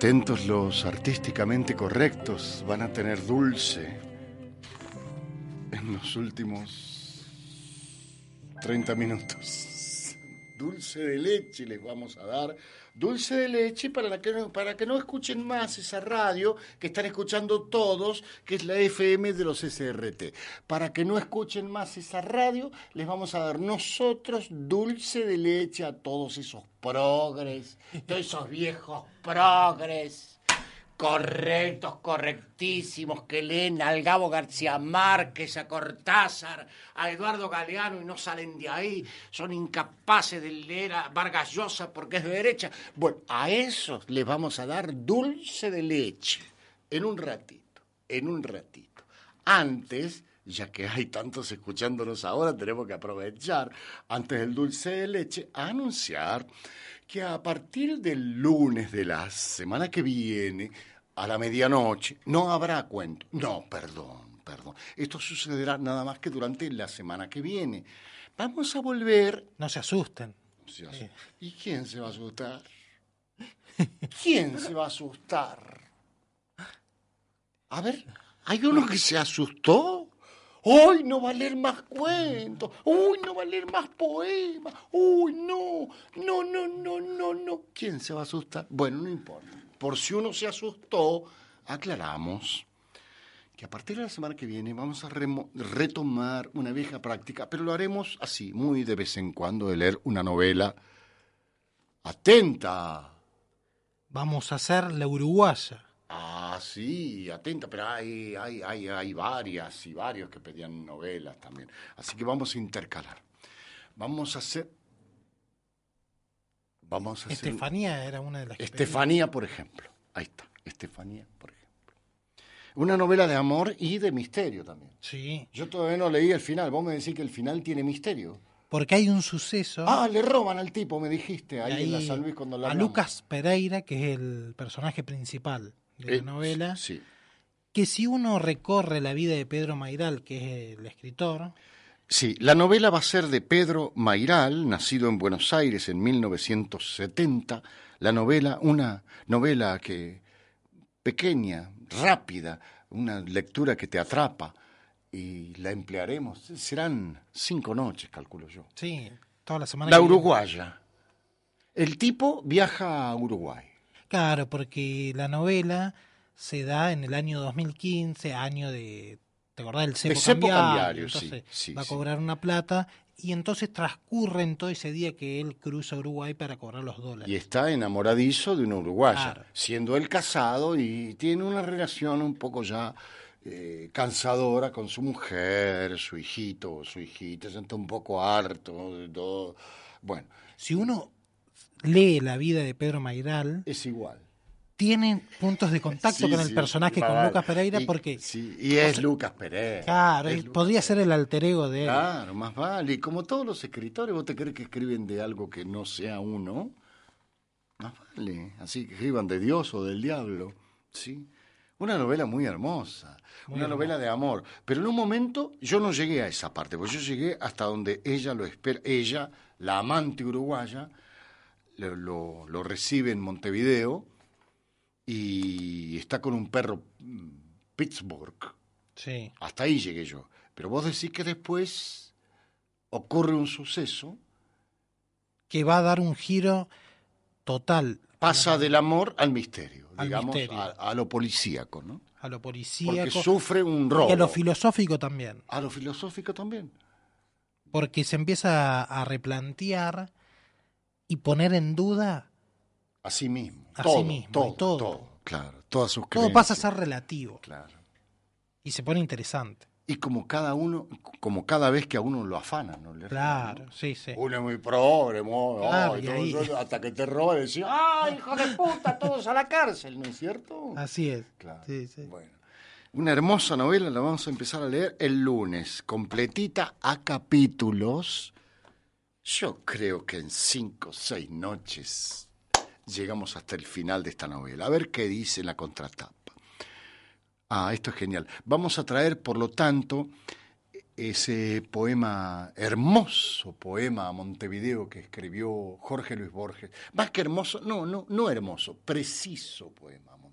Atentos 0.00 0.46
los 0.46 0.86
artísticamente 0.86 1.76
correctos, 1.76 2.64
van 2.66 2.80
a 2.80 2.90
tener 2.90 3.22
dulce 3.26 3.98
en 5.72 5.92
los 5.92 6.16
últimos 6.16 7.26
30 8.62 8.94
minutos. 8.94 9.69
Dulce 10.60 11.00
de 11.00 11.16
leche 11.16 11.64
les 11.64 11.82
vamos 11.82 12.18
a 12.18 12.26
dar. 12.26 12.54
Dulce 12.94 13.34
de 13.34 13.48
leche 13.48 13.88
para, 13.88 14.20
que 14.20 14.30
no, 14.30 14.52
para 14.52 14.76
que 14.76 14.84
no 14.84 14.98
escuchen 14.98 15.42
más 15.42 15.78
esa 15.78 16.00
radio 16.00 16.54
que 16.78 16.88
están 16.88 17.06
escuchando 17.06 17.62
todos, 17.62 18.22
que 18.44 18.56
es 18.56 18.64
la 18.64 18.76
FM 18.76 19.32
de 19.32 19.44
los 19.44 19.60
SRT. 19.60 20.34
Para 20.66 20.92
que 20.92 21.06
no 21.06 21.16
escuchen 21.16 21.70
más 21.70 21.96
esa 21.96 22.20
radio, 22.20 22.70
les 22.92 23.06
vamos 23.06 23.34
a 23.34 23.38
dar 23.38 23.58
nosotros 23.58 24.48
dulce 24.50 25.24
de 25.24 25.38
leche 25.38 25.82
a 25.82 25.94
todos 25.94 26.36
esos 26.36 26.62
progres, 26.82 27.78
todos 28.04 28.20
esos 28.20 28.46
viejos 28.50 29.04
progres 29.22 30.39
correctos, 31.00 31.96
correctísimos, 32.02 33.22
que 33.22 33.40
leen 33.40 33.80
al 33.80 34.02
Gabo 34.02 34.28
García 34.28 34.78
Márquez, 34.78 35.56
a 35.56 35.66
Cortázar, 35.66 36.68
a 36.94 37.10
Eduardo 37.10 37.48
Galeano 37.48 38.02
y 38.02 38.04
no 38.04 38.18
salen 38.18 38.58
de 38.58 38.68
ahí, 38.68 39.06
son 39.30 39.50
incapaces 39.50 40.42
de 40.42 40.50
leer 40.50 40.92
a 40.92 41.08
Vargas 41.08 41.52
Llosa 41.52 41.90
porque 41.90 42.18
es 42.18 42.24
de 42.24 42.28
derecha. 42.28 42.70
Bueno, 42.94 43.16
a 43.28 43.48
esos 43.48 44.10
les 44.10 44.26
vamos 44.26 44.58
a 44.58 44.66
dar 44.66 44.90
dulce 44.92 45.70
de 45.70 45.82
leche 45.82 46.42
en 46.90 47.06
un 47.06 47.16
ratito, 47.16 47.80
en 48.06 48.28
un 48.28 48.42
ratito. 48.42 49.02
Antes, 49.46 50.22
ya 50.44 50.70
que 50.70 50.86
hay 50.86 51.06
tantos 51.06 51.50
escuchándonos 51.50 52.26
ahora, 52.26 52.54
tenemos 52.54 52.86
que 52.86 52.92
aprovechar, 52.92 53.70
antes 54.06 54.38
del 54.38 54.54
dulce 54.54 54.90
de 54.90 55.08
leche, 55.08 55.48
a 55.54 55.68
anunciar 55.68 56.46
que 57.10 57.22
a 57.24 57.42
partir 57.42 57.98
del 57.98 58.40
lunes 58.40 58.92
de 58.92 59.04
la 59.04 59.28
semana 59.30 59.90
que 59.90 60.00
viene, 60.00 60.70
a 61.16 61.26
la 61.26 61.38
medianoche, 61.38 62.18
no 62.26 62.52
habrá 62.52 62.84
cuento. 62.86 63.26
No, 63.32 63.64
perdón, 63.68 64.40
perdón. 64.44 64.76
Esto 64.94 65.18
sucederá 65.18 65.76
nada 65.76 66.04
más 66.04 66.20
que 66.20 66.30
durante 66.30 66.70
la 66.70 66.86
semana 66.86 67.28
que 67.28 67.42
viene. 67.42 67.82
Vamos 68.36 68.76
a 68.76 68.80
volver 68.80 69.44
No 69.58 69.68
se 69.68 69.80
asusten. 69.80 70.32
se. 70.66 71.10
¿Y 71.40 71.50
quién 71.52 71.84
se 71.84 71.98
va 71.98 72.06
a 72.06 72.10
asustar? 72.10 72.62
¿Quién 74.22 74.56
se 74.60 74.72
va 74.72 74.84
a 74.84 74.86
asustar? 74.86 75.80
A 77.70 77.80
ver, 77.80 78.04
¿hay 78.44 78.64
uno 78.64 78.86
que 78.86 78.98
se 78.98 79.18
asustó? 79.18 80.09
¡Uy, 80.62 81.04
no 81.04 81.20
va 81.20 81.30
a 81.30 81.34
leer 81.34 81.56
más 81.56 81.82
cuentos! 81.82 82.70
¡Uy, 82.84 83.18
no 83.24 83.34
va 83.34 83.42
a 83.42 83.46
leer 83.46 83.70
más 83.70 83.88
poemas! 83.88 84.74
¡Uy, 84.92 85.32
no! 85.32 85.88
No, 86.16 86.42
no, 86.42 86.68
no, 86.68 87.00
no, 87.00 87.34
no. 87.34 87.62
¿Quién 87.72 88.00
se 88.00 88.12
va 88.12 88.20
a 88.20 88.22
asustar? 88.24 88.66
Bueno, 88.68 88.98
no 88.98 89.08
importa. 89.08 89.48
Por 89.78 89.96
si 89.96 90.14
uno 90.14 90.32
se 90.32 90.46
asustó, 90.46 91.24
aclaramos 91.66 92.66
que 93.56 93.66
a 93.66 93.70
partir 93.70 93.96
de 93.96 94.04
la 94.04 94.08
semana 94.08 94.34
que 94.34 94.46
viene 94.46 94.72
vamos 94.72 95.04
a 95.04 95.10
retomar 95.10 96.50
una 96.54 96.72
vieja 96.72 97.02
práctica, 97.02 97.50
pero 97.50 97.62
lo 97.62 97.72
haremos 97.72 98.16
así, 98.20 98.54
muy 98.54 98.84
de 98.84 98.94
vez 98.94 99.18
en 99.18 99.32
cuando, 99.34 99.68
de 99.68 99.76
leer 99.76 100.00
una 100.04 100.22
novela 100.22 100.74
atenta. 102.02 103.12
Vamos 104.08 104.52
a 104.52 104.54
hacer 104.54 104.92
la 104.92 105.06
uruguaya. 105.06 105.89
Ah, 106.12 106.58
sí, 106.60 107.30
atenta, 107.30 107.68
pero 107.70 107.86
hay, 107.86 108.34
hay, 108.34 108.62
hay, 108.62 108.88
hay 108.88 109.12
varias 109.12 109.86
y 109.86 109.94
varios 109.94 110.28
que 110.28 110.40
pedían 110.40 110.84
novelas 110.84 111.38
también. 111.40 111.70
Así 111.96 112.16
que 112.16 112.24
vamos 112.24 112.52
a 112.54 112.58
intercalar. 112.58 113.16
Vamos 113.94 114.34
a 114.34 114.40
hacer. 114.40 114.68
Vamos 116.82 117.22
a 117.22 117.26
hacer. 117.32 117.48
Estefanía 117.48 118.04
era 118.04 118.20
una 118.20 118.40
de 118.40 118.46
las 118.46 118.58
que 118.58 118.64
Estefanía, 118.64 119.30
por 119.30 119.44
ejemplo. 119.44 119.88
Ahí 120.14 120.24
está, 120.24 120.44
Estefanía, 120.64 121.24
por 121.38 121.50
ejemplo. 121.50 121.94
Una 122.74 122.96
novela 122.96 123.28
de 123.28 123.36
amor 123.36 123.76
y 123.78 123.98
de 123.98 124.10
misterio 124.10 124.64
también. 124.64 124.90
Sí, 125.00 125.48
Yo 125.52 125.68
todavía 125.68 125.96
no 125.96 126.10
leí 126.10 126.32
el 126.32 126.40
final. 126.40 126.70
Vos 126.72 126.84
me 126.84 126.94
decís 126.94 127.14
que 127.14 127.22
el 127.22 127.30
final 127.30 127.62
tiene 127.62 127.84
misterio. 127.84 128.40
porque 128.68 128.96
hay 128.96 129.08
un 129.08 129.22
suceso 129.22 129.84
Ah, 129.86 130.08
le 130.10 130.22
roban 130.22 130.58
al 130.58 130.72
tipo, 130.72 130.98
me 130.98 131.08
dijiste, 131.08 131.56
y 131.56 131.58
ahí, 131.60 131.82
en 131.84 131.92
la 131.92 132.00
San 132.00 132.20
Luis 132.20 132.34
cuando 132.34 132.58
la 132.58 132.70
a 132.70 132.74
Lucas 132.74 133.22
Pereira, 133.28 133.82
que 133.82 134.12
es 134.12 134.18
el 134.18 134.54
personaje 134.56 135.04
principal 135.04 135.74
de 136.00 136.16
la 136.18 136.22
novela, 136.22 136.72
Eh, 136.72 136.76
Sí. 136.76 137.02
que 137.72 137.86
si 137.86 138.06
uno 138.06 138.38
recorre 138.38 139.00
la 139.00 139.14
vida 139.14 139.34
de 139.34 139.46
Pedro 139.46 139.76
Mairal, 139.76 140.22
que 140.22 140.72
es 140.72 140.78
el 140.78 140.86
escritor, 140.86 141.52
Sí, 142.12 142.34
la 142.40 142.56
novela 142.56 142.90
va 142.90 142.98
a 142.98 143.02
ser 143.02 143.28
de 143.28 143.40
Pedro 143.40 143.92
Mairal, 143.94 144.68
nacido 144.68 145.08
en 145.08 145.16
Buenos 145.18 145.52
Aires 145.52 145.88
en 145.88 146.02
1970. 146.02 147.62
La 148.00 148.10
novela, 148.10 148.58
una 148.62 149.04
novela 149.28 149.78
que 149.78 150.20
pequeña, 151.04 151.70
rápida, 152.02 152.58
una 152.90 153.20
lectura 153.20 153.76
que 153.76 153.86
te 153.86 154.00
atrapa 154.00 154.52
y 155.12 155.54
la 155.56 155.70
emplearemos. 155.70 156.40
Serán 156.56 157.20
cinco 157.32 157.74
noches, 157.76 158.10
calculo 158.10 158.48
yo. 158.48 158.66
sí, 158.74 159.08
toda 159.44 159.60
la 159.60 159.66
semana. 159.66 159.90
La 159.92 160.00
uruguaya. 160.00 160.80
El 161.74 161.96
tipo 161.96 162.42
viaja 162.44 163.08
a 163.08 163.14
Uruguay. 163.14 163.64
Claro, 164.10 164.48
porque 164.50 165.12
la 165.14 165.28
novela 165.28 165.94
se 166.34 166.64
da 166.64 166.90
en 166.92 167.04
el 167.04 167.14
año 167.14 167.40
2015, 167.40 168.34
año 168.34 168.72
de, 168.72 169.20
¿te 169.54 169.62
acordás 169.62 169.86
del 169.86 169.94
cepo, 169.96 170.20
cepo 170.20 170.48
cambiario? 170.48 171.04
Entonces 171.04 171.44
sí, 171.50 171.72
va 171.74 171.82
a 171.82 171.84
sí. 171.84 171.88
cobrar 171.88 172.18
una 172.18 172.40
plata 172.40 172.88
y 173.16 173.30
entonces 173.32 173.72
transcurre 173.72 174.42
en 174.42 174.56
todo 174.56 174.68
ese 174.70 174.90
día 174.90 175.16
que 175.16 175.40
él 175.40 175.56
cruza 175.58 175.94
Uruguay 175.96 176.34
para 176.34 176.56
cobrar 176.58 176.82
los 176.82 176.98
Y 176.98 177.02
dólares. 177.02 177.36
está 177.36 177.70
enamoradizo 177.70 178.56
de 178.56 178.64
una 178.64 178.76
uruguaya, 178.76 179.32
Claro. 179.34 179.44
siendo 179.52 179.96
él 179.96 180.08
casado 180.08 180.74
y 180.76 181.14
tiene 181.14 181.44
una 181.44 181.62
relación 181.62 182.20
un 182.22 182.34
poco 182.34 182.64
ya 182.64 182.92
eh, 183.44 183.90
cansadora 183.92 184.72
con 184.72 184.88
su 184.88 185.02
mujer, 185.02 185.98
su 185.98 186.18
hijito 186.18 186.82
su 186.84 187.00
hijita, 187.00 187.46
se 187.48 187.52
siente 187.52 187.74
un 187.76 187.86
poco 187.86 188.22
harto 188.24 188.96
de 188.98 189.08
todo. 189.08 189.54
Bueno, 190.02 190.26
Si 190.56 190.74
uno 190.74 191.12
lee 191.82 192.20
la 192.20 192.36
vida 192.36 192.62
de 192.62 192.74
Pedro 192.74 193.00
Mairal, 193.00 193.62
es 193.66 193.84
igual. 193.86 194.18
tiene 194.76 195.22
puntos 195.38 195.70
de 195.72 195.80
contacto 195.80 196.26
Sí, 196.26 196.30
con 196.30 196.40
el 196.40 196.46
sí, 196.48 196.54
personaje, 196.54 197.00
con. 197.00 197.24
Lucas 197.26 197.44
Pereira, 197.44 197.80
Y- 197.80 197.84
porque, 197.86 198.18
sí, 198.18 198.56
y 198.58 198.76
es 198.76 199.00
Lucas 199.02 199.32
Pereira. 199.32 199.84
claro, 199.84 200.28
es 200.28 200.34
él 200.34 200.40
Lucas 200.40 200.52
podría 200.54 200.82
ser 200.82 200.98
el 200.98 201.12
alter 201.12 201.44
ego 201.44 201.68
de 201.68 201.80
él. 201.80 201.86
Claro, 201.86 202.34
más 202.34 202.54
vale. 202.54 202.94
Y 202.94 202.98
como 202.98 203.22
todos 203.24 203.44
los 203.44 203.62
escritores, 203.62 204.14
¿vos 204.14 204.24
te 204.24 204.34
crees 204.34 204.54
que 204.54 204.62
escriben 204.64 205.06
de 205.06 205.20
algo 205.20 205.50
que 205.50 205.64
no 205.66 205.84
sea 205.84 206.20
uno? 206.20 206.70
Más 207.78 207.92
vale. 208.16 208.52
Así 208.58 208.86
que 208.86 208.94
escriban 208.94 209.26
de 209.26 209.38
Dios 209.38 209.72
o 209.74 209.84
del 209.84 210.00
diablo. 210.02 210.54
¿sí? 210.92 211.26
Una 211.78 211.96
novela 211.96 212.26
muy 212.26 212.44
hermosa. 212.44 213.16
Muy 213.46 213.56
una 213.56 213.64
hermosa. 213.64 213.68
novela 213.68 213.98
de 213.98 214.08
amor. 214.08 214.42
Pero 214.64 214.80
en 214.80 214.86
un 214.86 214.94
momento 214.96 215.52
yo 215.60 215.78
no 215.80 215.92
llegué 215.92 216.22
a 216.22 216.26
esa 216.28 216.52
parte, 216.52 216.76
porque 216.76 216.94
yo 216.94 217.00
llegué 217.00 217.38
hasta 217.40 217.64
donde 217.64 218.00
ella 218.04 218.34
lo 218.34 218.44
espera. 218.44 218.80
Ella, 218.84 219.30
la 219.58 219.78
amante 219.78 220.24
uruguaya, 220.24 220.88
lo, 221.80 221.96
lo- 221.96 222.46
lo 222.48 222.62
recibe 222.62 223.10
en 223.10 223.20
Montevideo 223.20 224.06
y 225.06 225.96
está 225.98 226.20
con 226.20 226.34
un 226.34 226.48
perro 226.50 226.82
mm, 226.98 227.28
Pittsburgh. 227.76 228.54
Sí. 228.94 229.32
Hasta 229.40 229.64
ahí 229.64 229.78
llegué 229.78 230.04
yo. 230.04 230.28
Pero 230.54 230.68
vos 230.68 230.84
decís 230.84 231.10
que 231.10 231.24
después 231.24 232.12
ocurre 232.90 233.34
un 233.34 233.46
suceso, 233.46 234.18
que 235.48 235.64
va 235.64 235.78
a 235.78 235.82
dar 235.82 236.00
un 236.00 236.14
giro 236.14 236.68
total 237.44 238.00
pasa 238.18 238.58
del 238.58 238.74
amor 238.74 239.14
al 239.16 239.32
misterio, 239.32 239.88
Al 239.96 240.06
digamos, 240.08 240.34
misterio. 240.34 240.60
A, 240.60 240.66
a 240.90 240.94
lo 240.94 241.08
policíaco, 241.08 241.82
¿no? 241.82 242.00
a 242.20 242.28
lo 242.28 242.36
Porque 242.36 242.42
policíaco 242.42 243.22
sufre 243.22 243.62
un 243.62 243.88
robo. 243.88 244.10
y 244.10 244.12
a 244.12 244.16
lo 244.16 244.28
filosófico 244.28 244.98
también, 244.98 245.42
A 245.48 245.60
lo 245.62 245.70
filosófico 245.70 246.34
también. 246.34 246.70
porque 247.70 248.04
se 248.04 248.16
empieza 248.16 248.82
a 248.82 249.04
replantear 249.06 250.12
y 251.10 251.16
poner 251.16 251.52
en 251.54 251.74
duda, 251.74 252.30
A 253.02 253.10
sí 253.10 253.28
mismo. 253.28 253.64
A 253.74 253.82
todo, 253.82 253.96
sí 253.98 254.04
mismo, 254.04 254.30
todo, 254.32 254.48
y 254.48 254.56
todo. 254.56 254.76
todo, 254.76 255.08
claro. 255.24 255.64
Todas 255.68 255.90
sus 255.90 256.08
todo 256.08 256.32
pasa 256.32 256.54
a 256.54 256.56
creencias. 256.56 256.58
ser 256.72 256.74
relativo 256.80 257.38
Claro. 257.42 257.74
y 258.62 258.70
se 258.70 258.82
pone 258.84 259.00
interesante. 259.00 259.66
Y 259.88 259.96
como 259.96 260.28
cada 260.28 260.54
uno, 260.54 260.86
como 261.18 261.46
cada 261.46 261.68
vez 261.70 261.88
que 261.88 261.96
a 261.96 262.00
uno 262.00 262.24
lo 262.24 262.36
afana, 262.36 262.76
¿no? 262.80 262.94
Le 262.94 263.08
Claro, 263.08 263.66
¿no? 263.66 263.72
sí, 263.72 263.96
sí. 263.96 264.12
Uno 264.16 264.36
es 264.36 264.42
muy 264.42 264.58
pobre, 264.58 265.20
Claro, 265.20 265.94
ay, 265.94 266.02
todo 266.02 266.14
ahí- 266.14 266.32
eso, 266.36 266.56
hasta 266.56 266.80
que 266.80 266.92
te 266.92 267.06
roba 267.06 267.36
y 267.38 267.40
decís, 267.40 267.64
¡ay, 267.66 268.14
hijo 268.14 268.36
de 268.36 268.46
puta, 268.56 268.96
todos 269.00 269.26
a 269.26 269.34
la 269.34 269.48
cárcel! 269.48 269.98
¿No 269.98 270.08
es 270.08 270.16
cierto? 270.16 270.74
Así 270.76 271.10
es. 271.10 271.24
Claro. 271.38 271.62
Sí, 271.66 271.88
sí. 271.88 272.02
Bueno, 272.02 272.30
una 272.92 273.10
hermosa 273.10 273.56
novela, 273.56 273.90
la 273.90 273.98
vamos 273.98 274.24
a 274.28 274.30
empezar 274.30 274.62
a 274.62 274.68
leer 274.68 274.94
el 275.00 275.22
lunes, 275.22 275.82
completita 275.84 276.74
a 276.80 277.02
capítulos. 277.02 278.32
Yo 279.22 279.64
creo 279.64 280.04
que 280.06 280.16
en 280.16 280.30
cinco 280.30 280.90
o 280.90 280.92
seis 280.92 281.28
noches 281.30 282.28
llegamos 282.86 283.36
hasta 283.36 283.54
el 283.54 283.66
final 283.66 284.02
de 284.02 284.10
esta 284.10 284.26
novela. 284.26 284.66
A 284.66 284.70
ver 284.70 284.90
qué 284.90 285.08
dice 285.08 285.44
la 285.44 285.56
contratapa. 285.56 286.14
Ah, 287.50 287.72
esto 287.74 287.90
es 287.90 287.96
genial. 287.96 288.26
Vamos 288.44 288.78
a 288.78 288.84
traer, 288.84 289.20
por 289.20 289.36
lo 289.36 289.50
tanto, 289.50 290.08
ese 290.96 291.62
poema, 291.70 292.52
hermoso 292.56 293.52
poema 293.52 294.08
a 294.08 294.12
Montevideo 294.12 294.88
que 294.88 295.00
escribió 295.00 295.76
Jorge 295.78 296.16
Luis 296.16 296.30
Borges. 296.30 296.70
Más 296.94 297.10
que 297.10 297.20
hermoso, 297.20 297.60
no, 297.60 297.84
no, 297.84 298.06
no 298.08 298.30
hermoso, 298.30 298.78
preciso 298.78 299.70
poema 299.72 300.12
a 300.12 300.16
Montevideo 300.16 300.30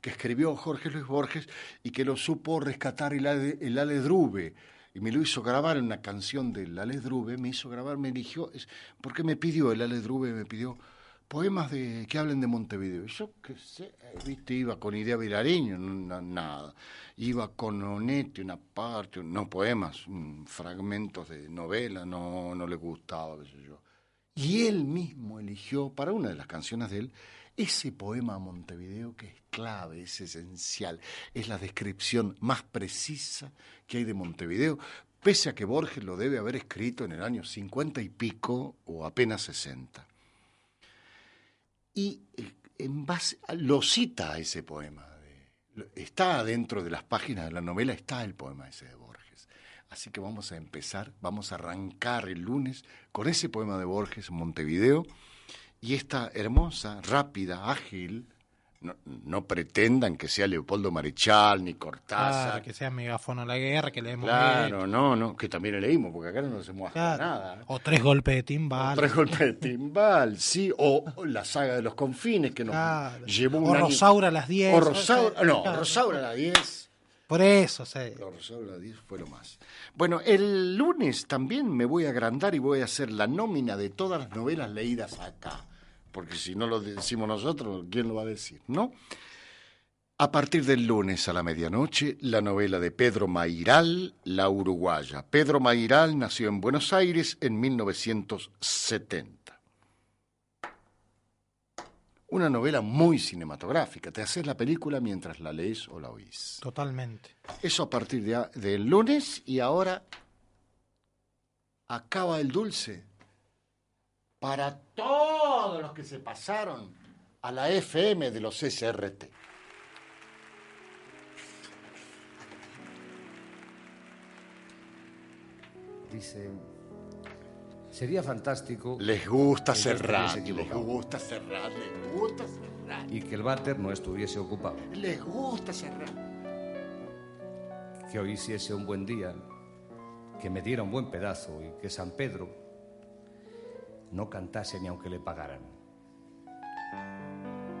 que 0.00 0.10
escribió 0.10 0.56
Jorge 0.56 0.90
Luis 0.90 1.06
Borges 1.06 1.48
y 1.84 1.90
que 1.90 2.04
lo 2.04 2.16
supo 2.16 2.58
rescatar 2.58 3.14
el 3.14 3.24
el. 3.24 4.54
Y 4.94 5.00
me 5.00 5.10
lo 5.10 5.22
hizo 5.22 5.42
grabar 5.42 5.76
en 5.78 5.84
una 5.84 6.02
canción 6.02 6.52
del 6.52 6.78
Ale 6.78 7.00
Drube, 7.00 7.38
me 7.38 7.48
hizo 7.48 7.68
grabar, 7.70 7.96
me 7.96 8.08
eligió, 8.10 8.52
es- 8.52 8.68
porque 9.00 9.22
me 9.24 9.36
pidió 9.36 9.72
el 9.72 9.80
Ale 9.82 10.00
Drube, 10.00 10.32
me 10.32 10.44
pidió 10.44 10.76
poemas 11.28 11.70
de 11.70 12.06
que 12.08 12.18
hablen 12.18 12.42
de 12.42 12.46
Montevideo. 12.46 13.06
Yo 13.06 13.30
qué 13.42 13.56
sé, 13.56 13.84
eh, 14.02 14.18
viste, 14.26 14.52
iba 14.52 14.78
con 14.78 14.94
idea 14.94 15.16
Vilariño, 15.16 15.78
no- 15.78 16.20
nada. 16.20 16.74
Iba 17.16 17.48
con 17.54 17.82
Onetti, 17.82 18.42
una 18.42 18.58
parte, 18.58 19.22
no 19.24 19.48
poemas, 19.48 20.04
fragmentos 20.46 21.30
de 21.30 21.48
novela, 21.48 22.04
no, 22.04 22.54
no 22.54 22.66
le 22.66 22.76
gustaba, 22.76 23.42
qué 23.42 23.48
sé 23.50 23.62
yo. 23.62 23.80
Y 24.34 24.66
él 24.66 24.84
mismo 24.84 25.40
eligió, 25.40 25.88
para 25.90 26.12
una 26.12 26.28
de 26.28 26.34
las 26.34 26.46
canciones 26.46 26.90
de 26.90 26.98
él, 26.98 27.12
ese 27.56 27.92
poema 27.92 28.34
a 28.34 28.38
Montevideo 28.38 29.14
que 29.16 29.26
es 29.26 29.42
clave, 29.50 30.02
es 30.02 30.20
esencial, 30.20 31.00
es 31.34 31.48
la 31.48 31.58
descripción 31.58 32.36
más 32.40 32.62
precisa 32.62 33.52
que 33.86 33.98
hay 33.98 34.04
de 34.04 34.14
Montevideo, 34.14 34.78
pese 35.22 35.50
a 35.50 35.54
que 35.54 35.64
Borges 35.64 36.02
lo 36.02 36.16
debe 36.16 36.38
haber 36.38 36.56
escrito 36.56 37.04
en 37.04 37.12
el 37.12 37.22
año 37.22 37.44
50 37.44 38.00
y 38.00 38.08
pico 38.08 38.76
o 38.86 39.04
apenas 39.04 39.42
60. 39.42 40.06
Y 41.94 42.22
eh, 42.36 42.52
en 42.78 43.06
base, 43.06 43.38
lo 43.56 43.82
cita 43.82 44.38
ese 44.38 44.62
poema. 44.62 45.06
está 45.94 46.42
dentro 46.44 46.82
de 46.82 46.90
las 46.90 47.02
páginas 47.04 47.46
de 47.46 47.52
la 47.52 47.60
novela, 47.60 47.92
está 47.92 48.24
el 48.24 48.34
poema 48.34 48.68
ese 48.68 48.86
de 48.86 48.94
Borges. 48.94 49.48
Así 49.90 50.10
que 50.10 50.20
vamos 50.20 50.52
a 50.52 50.56
empezar, 50.56 51.12
vamos 51.20 51.52
a 51.52 51.56
arrancar 51.56 52.28
el 52.28 52.40
lunes 52.40 52.84
con 53.12 53.28
ese 53.28 53.48
poema 53.48 53.78
de 53.78 53.84
Borges, 53.84 54.30
Montevideo, 54.30 55.04
y 55.82 55.94
esta 55.94 56.30
hermosa, 56.32 57.00
rápida, 57.02 57.70
ágil 57.70 58.26
No, 58.80 58.96
no 59.04 59.44
pretendan 59.44 60.16
que 60.16 60.26
sea 60.26 60.48
Leopoldo 60.48 60.90
Marechal 60.90 61.62
ni 61.62 61.74
Cortázar. 61.74 62.50
Claro, 62.50 62.64
que 62.64 62.72
sea 62.72 62.90
megáfono 62.90 63.42
a 63.42 63.44
la 63.46 63.56
guerra, 63.56 63.92
que 63.92 64.02
le 64.02 64.10
hemos 64.10 64.28
Claro, 64.28 64.88
no, 64.88 65.14
no, 65.14 65.36
que 65.36 65.48
también 65.48 65.80
leímos, 65.80 66.10
porque 66.12 66.30
acá 66.30 66.42
no 66.42 66.48
nos 66.48 66.66
Claro. 66.92 67.22
nada. 67.22 67.62
O 67.68 67.78
tres 67.78 68.02
golpes 68.02 68.34
de 68.34 68.42
timbal. 68.42 68.96
Tres 68.96 69.14
golpes 69.14 69.38
de 69.38 69.52
timbal, 69.52 70.36
sí, 70.40 70.72
o, 70.76 71.04
o 71.14 71.24
la 71.24 71.44
saga 71.44 71.76
de 71.76 71.82
los 71.82 71.94
confines 71.94 72.50
que 72.52 72.64
nos 72.64 72.72
Claro. 72.72 73.24
llevó 73.26 73.58
un 73.58 73.66
O 73.70 73.74
año- 73.74 73.84
Rosaura 73.86 74.28
a 74.28 74.30
las 74.32 74.48
10. 74.48 74.74
O 74.74 74.80
Rosaura, 74.80 75.44
no. 75.44 75.76
Rosaura 75.76 76.18
a 76.18 76.22
las 76.22 76.36
10. 76.36 76.90
Por 77.28 77.40
eso, 77.40 77.86
sí. 77.86 78.00
Rosaura 78.18 78.66
a 78.66 78.70
las 78.72 78.80
10 78.80 78.96
fue 79.06 79.20
lo 79.20 79.28
más. 79.28 79.60
Bueno, 79.94 80.20
el 80.24 80.76
lunes 80.76 81.26
también 81.28 81.70
me 81.70 81.84
voy 81.84 82.06
a 82.06 82.10
agrandar 82.10 82.52
y 82.56 82.58
voy 82.58 82.80
a 82.80 82.86
hacer 82.86 83.12
la 83.12 83.28
nómina 83.28 83.76
de 83.76 83.90
todas 83.90 84.18
las 84.20 84.30
novelas 84.36 84.70
leídas 84.72 85.20
acá. 85.20 85.66
Porque 86.12 86.36
si 86.36 86.54
no 86.54 86.66
lo 86.66 86.80
decimos 86.80 87.26
nosotros, 87.26 87.86
¿quién 87.90 88.06
lo 88.06 88.14
va 88.14 88.22
a 88.22 88.26
decir? 88.26 88.60
¿No? 88.68 88.92
A 90.18 90.30
partir 90.30 90.64
del 90.64 90.86
lunes 90.86 91.26
a 91.26 91.32
la 91.32 91.42
medianoche, 91.42 92.16
la 92.20 92.40
novela 92.40 92.78
de 92.78 92.92
Pedro 92.92 93.26
Mairal, 93.26 94.14
La 94.22 94.48
Uruguaya. 94.48 95.26
Pedro 95.28 95.58
Mairal 95.58 96.16
nació 96.16 96.48
en 96.48 96.60
Buenos 96.60 96.92
Aires 96.92 97.38
en 97.40 97.58
1970. 97.58 99.60
Una 102.28 102.48
novela 102.48 102.82
muy 102.82 103.18
cinematográfica. 103.18 104.12
Te 104.12 104.22
haces 104.22 104.46
la 104.46 104.56
película 104.56 105.00
mientras 105.00 105.40
la 105.40 105.52
lees 105.52 105.88
o 105.88 105.98
la 105.98 106.10
oís. 106.10 106.58
Totalmente. 106.62 107.30
Eso 107.60 107.82
a 107.82 107.90
partir 107.90 108.22
de, 108.22 108.48
del 108.54 108.86
lunes 108.86 109.42
y 109.44 109.58
ahora 109.58 110.04
acaba 111.88 112.38
el 112.38 112.52
dulce 112.52 113.06
para 114.42 114.76
todos 114.76 115.80
los 115.80 115.92
que 115.92 116.02
se 116.02 116.18
pasaron 116.18 116.92
a 117.42 117.52
la 117.52 117.70
FM 117.70 118.32
de 118.32 118.40
los 118.40 118.58
SRT. 118.58 119.30
Dice, 126.10 126.50
sería 127.88 128.20
fantástico 128.24 128.96
Les 128.98 129.28
gusta 129.28 129.76
cerrar, 129.76 130.36
les 130.36 130.72
gusta 130.72 131.20
cerrar, 131.20 131.70
les 131.70 132.12
gusta 132.12 132.44
cerrar, 132.48 133.12
y 133.12 133.22
que 133.22 133.36
el 133.36 133.44
váter 133.44 133.78
no 133.78 133.92
estuviese 133.92 134.40
ocupado, 134.40 134.76
les 134.92 135.22
gusta 135.24 135.72
cerrar. 135.72 136.32
que 138.10 138.18
hoy 138.18 138.32
hiciese 138.32 138.74
un 138.74 138.86
buen 138.86 139.06
día, 139.06 139.36
que 140.40 140.50
me 140.50 140.62
diera 140.62 140.82
un 140.82 140.90
buen 140.90 141.12
pedazo 141.12 141.62
y 141.62 141.80
que 141.80 141.88
San 141.88 142.10
Pedro 142.10 142.61
no 144.12 144.28
cantase 144.28 144.78
ni 144.80 144.88
aunque 144.88 145.08
le 145.08 145.18
pagaran. 145.18 145.62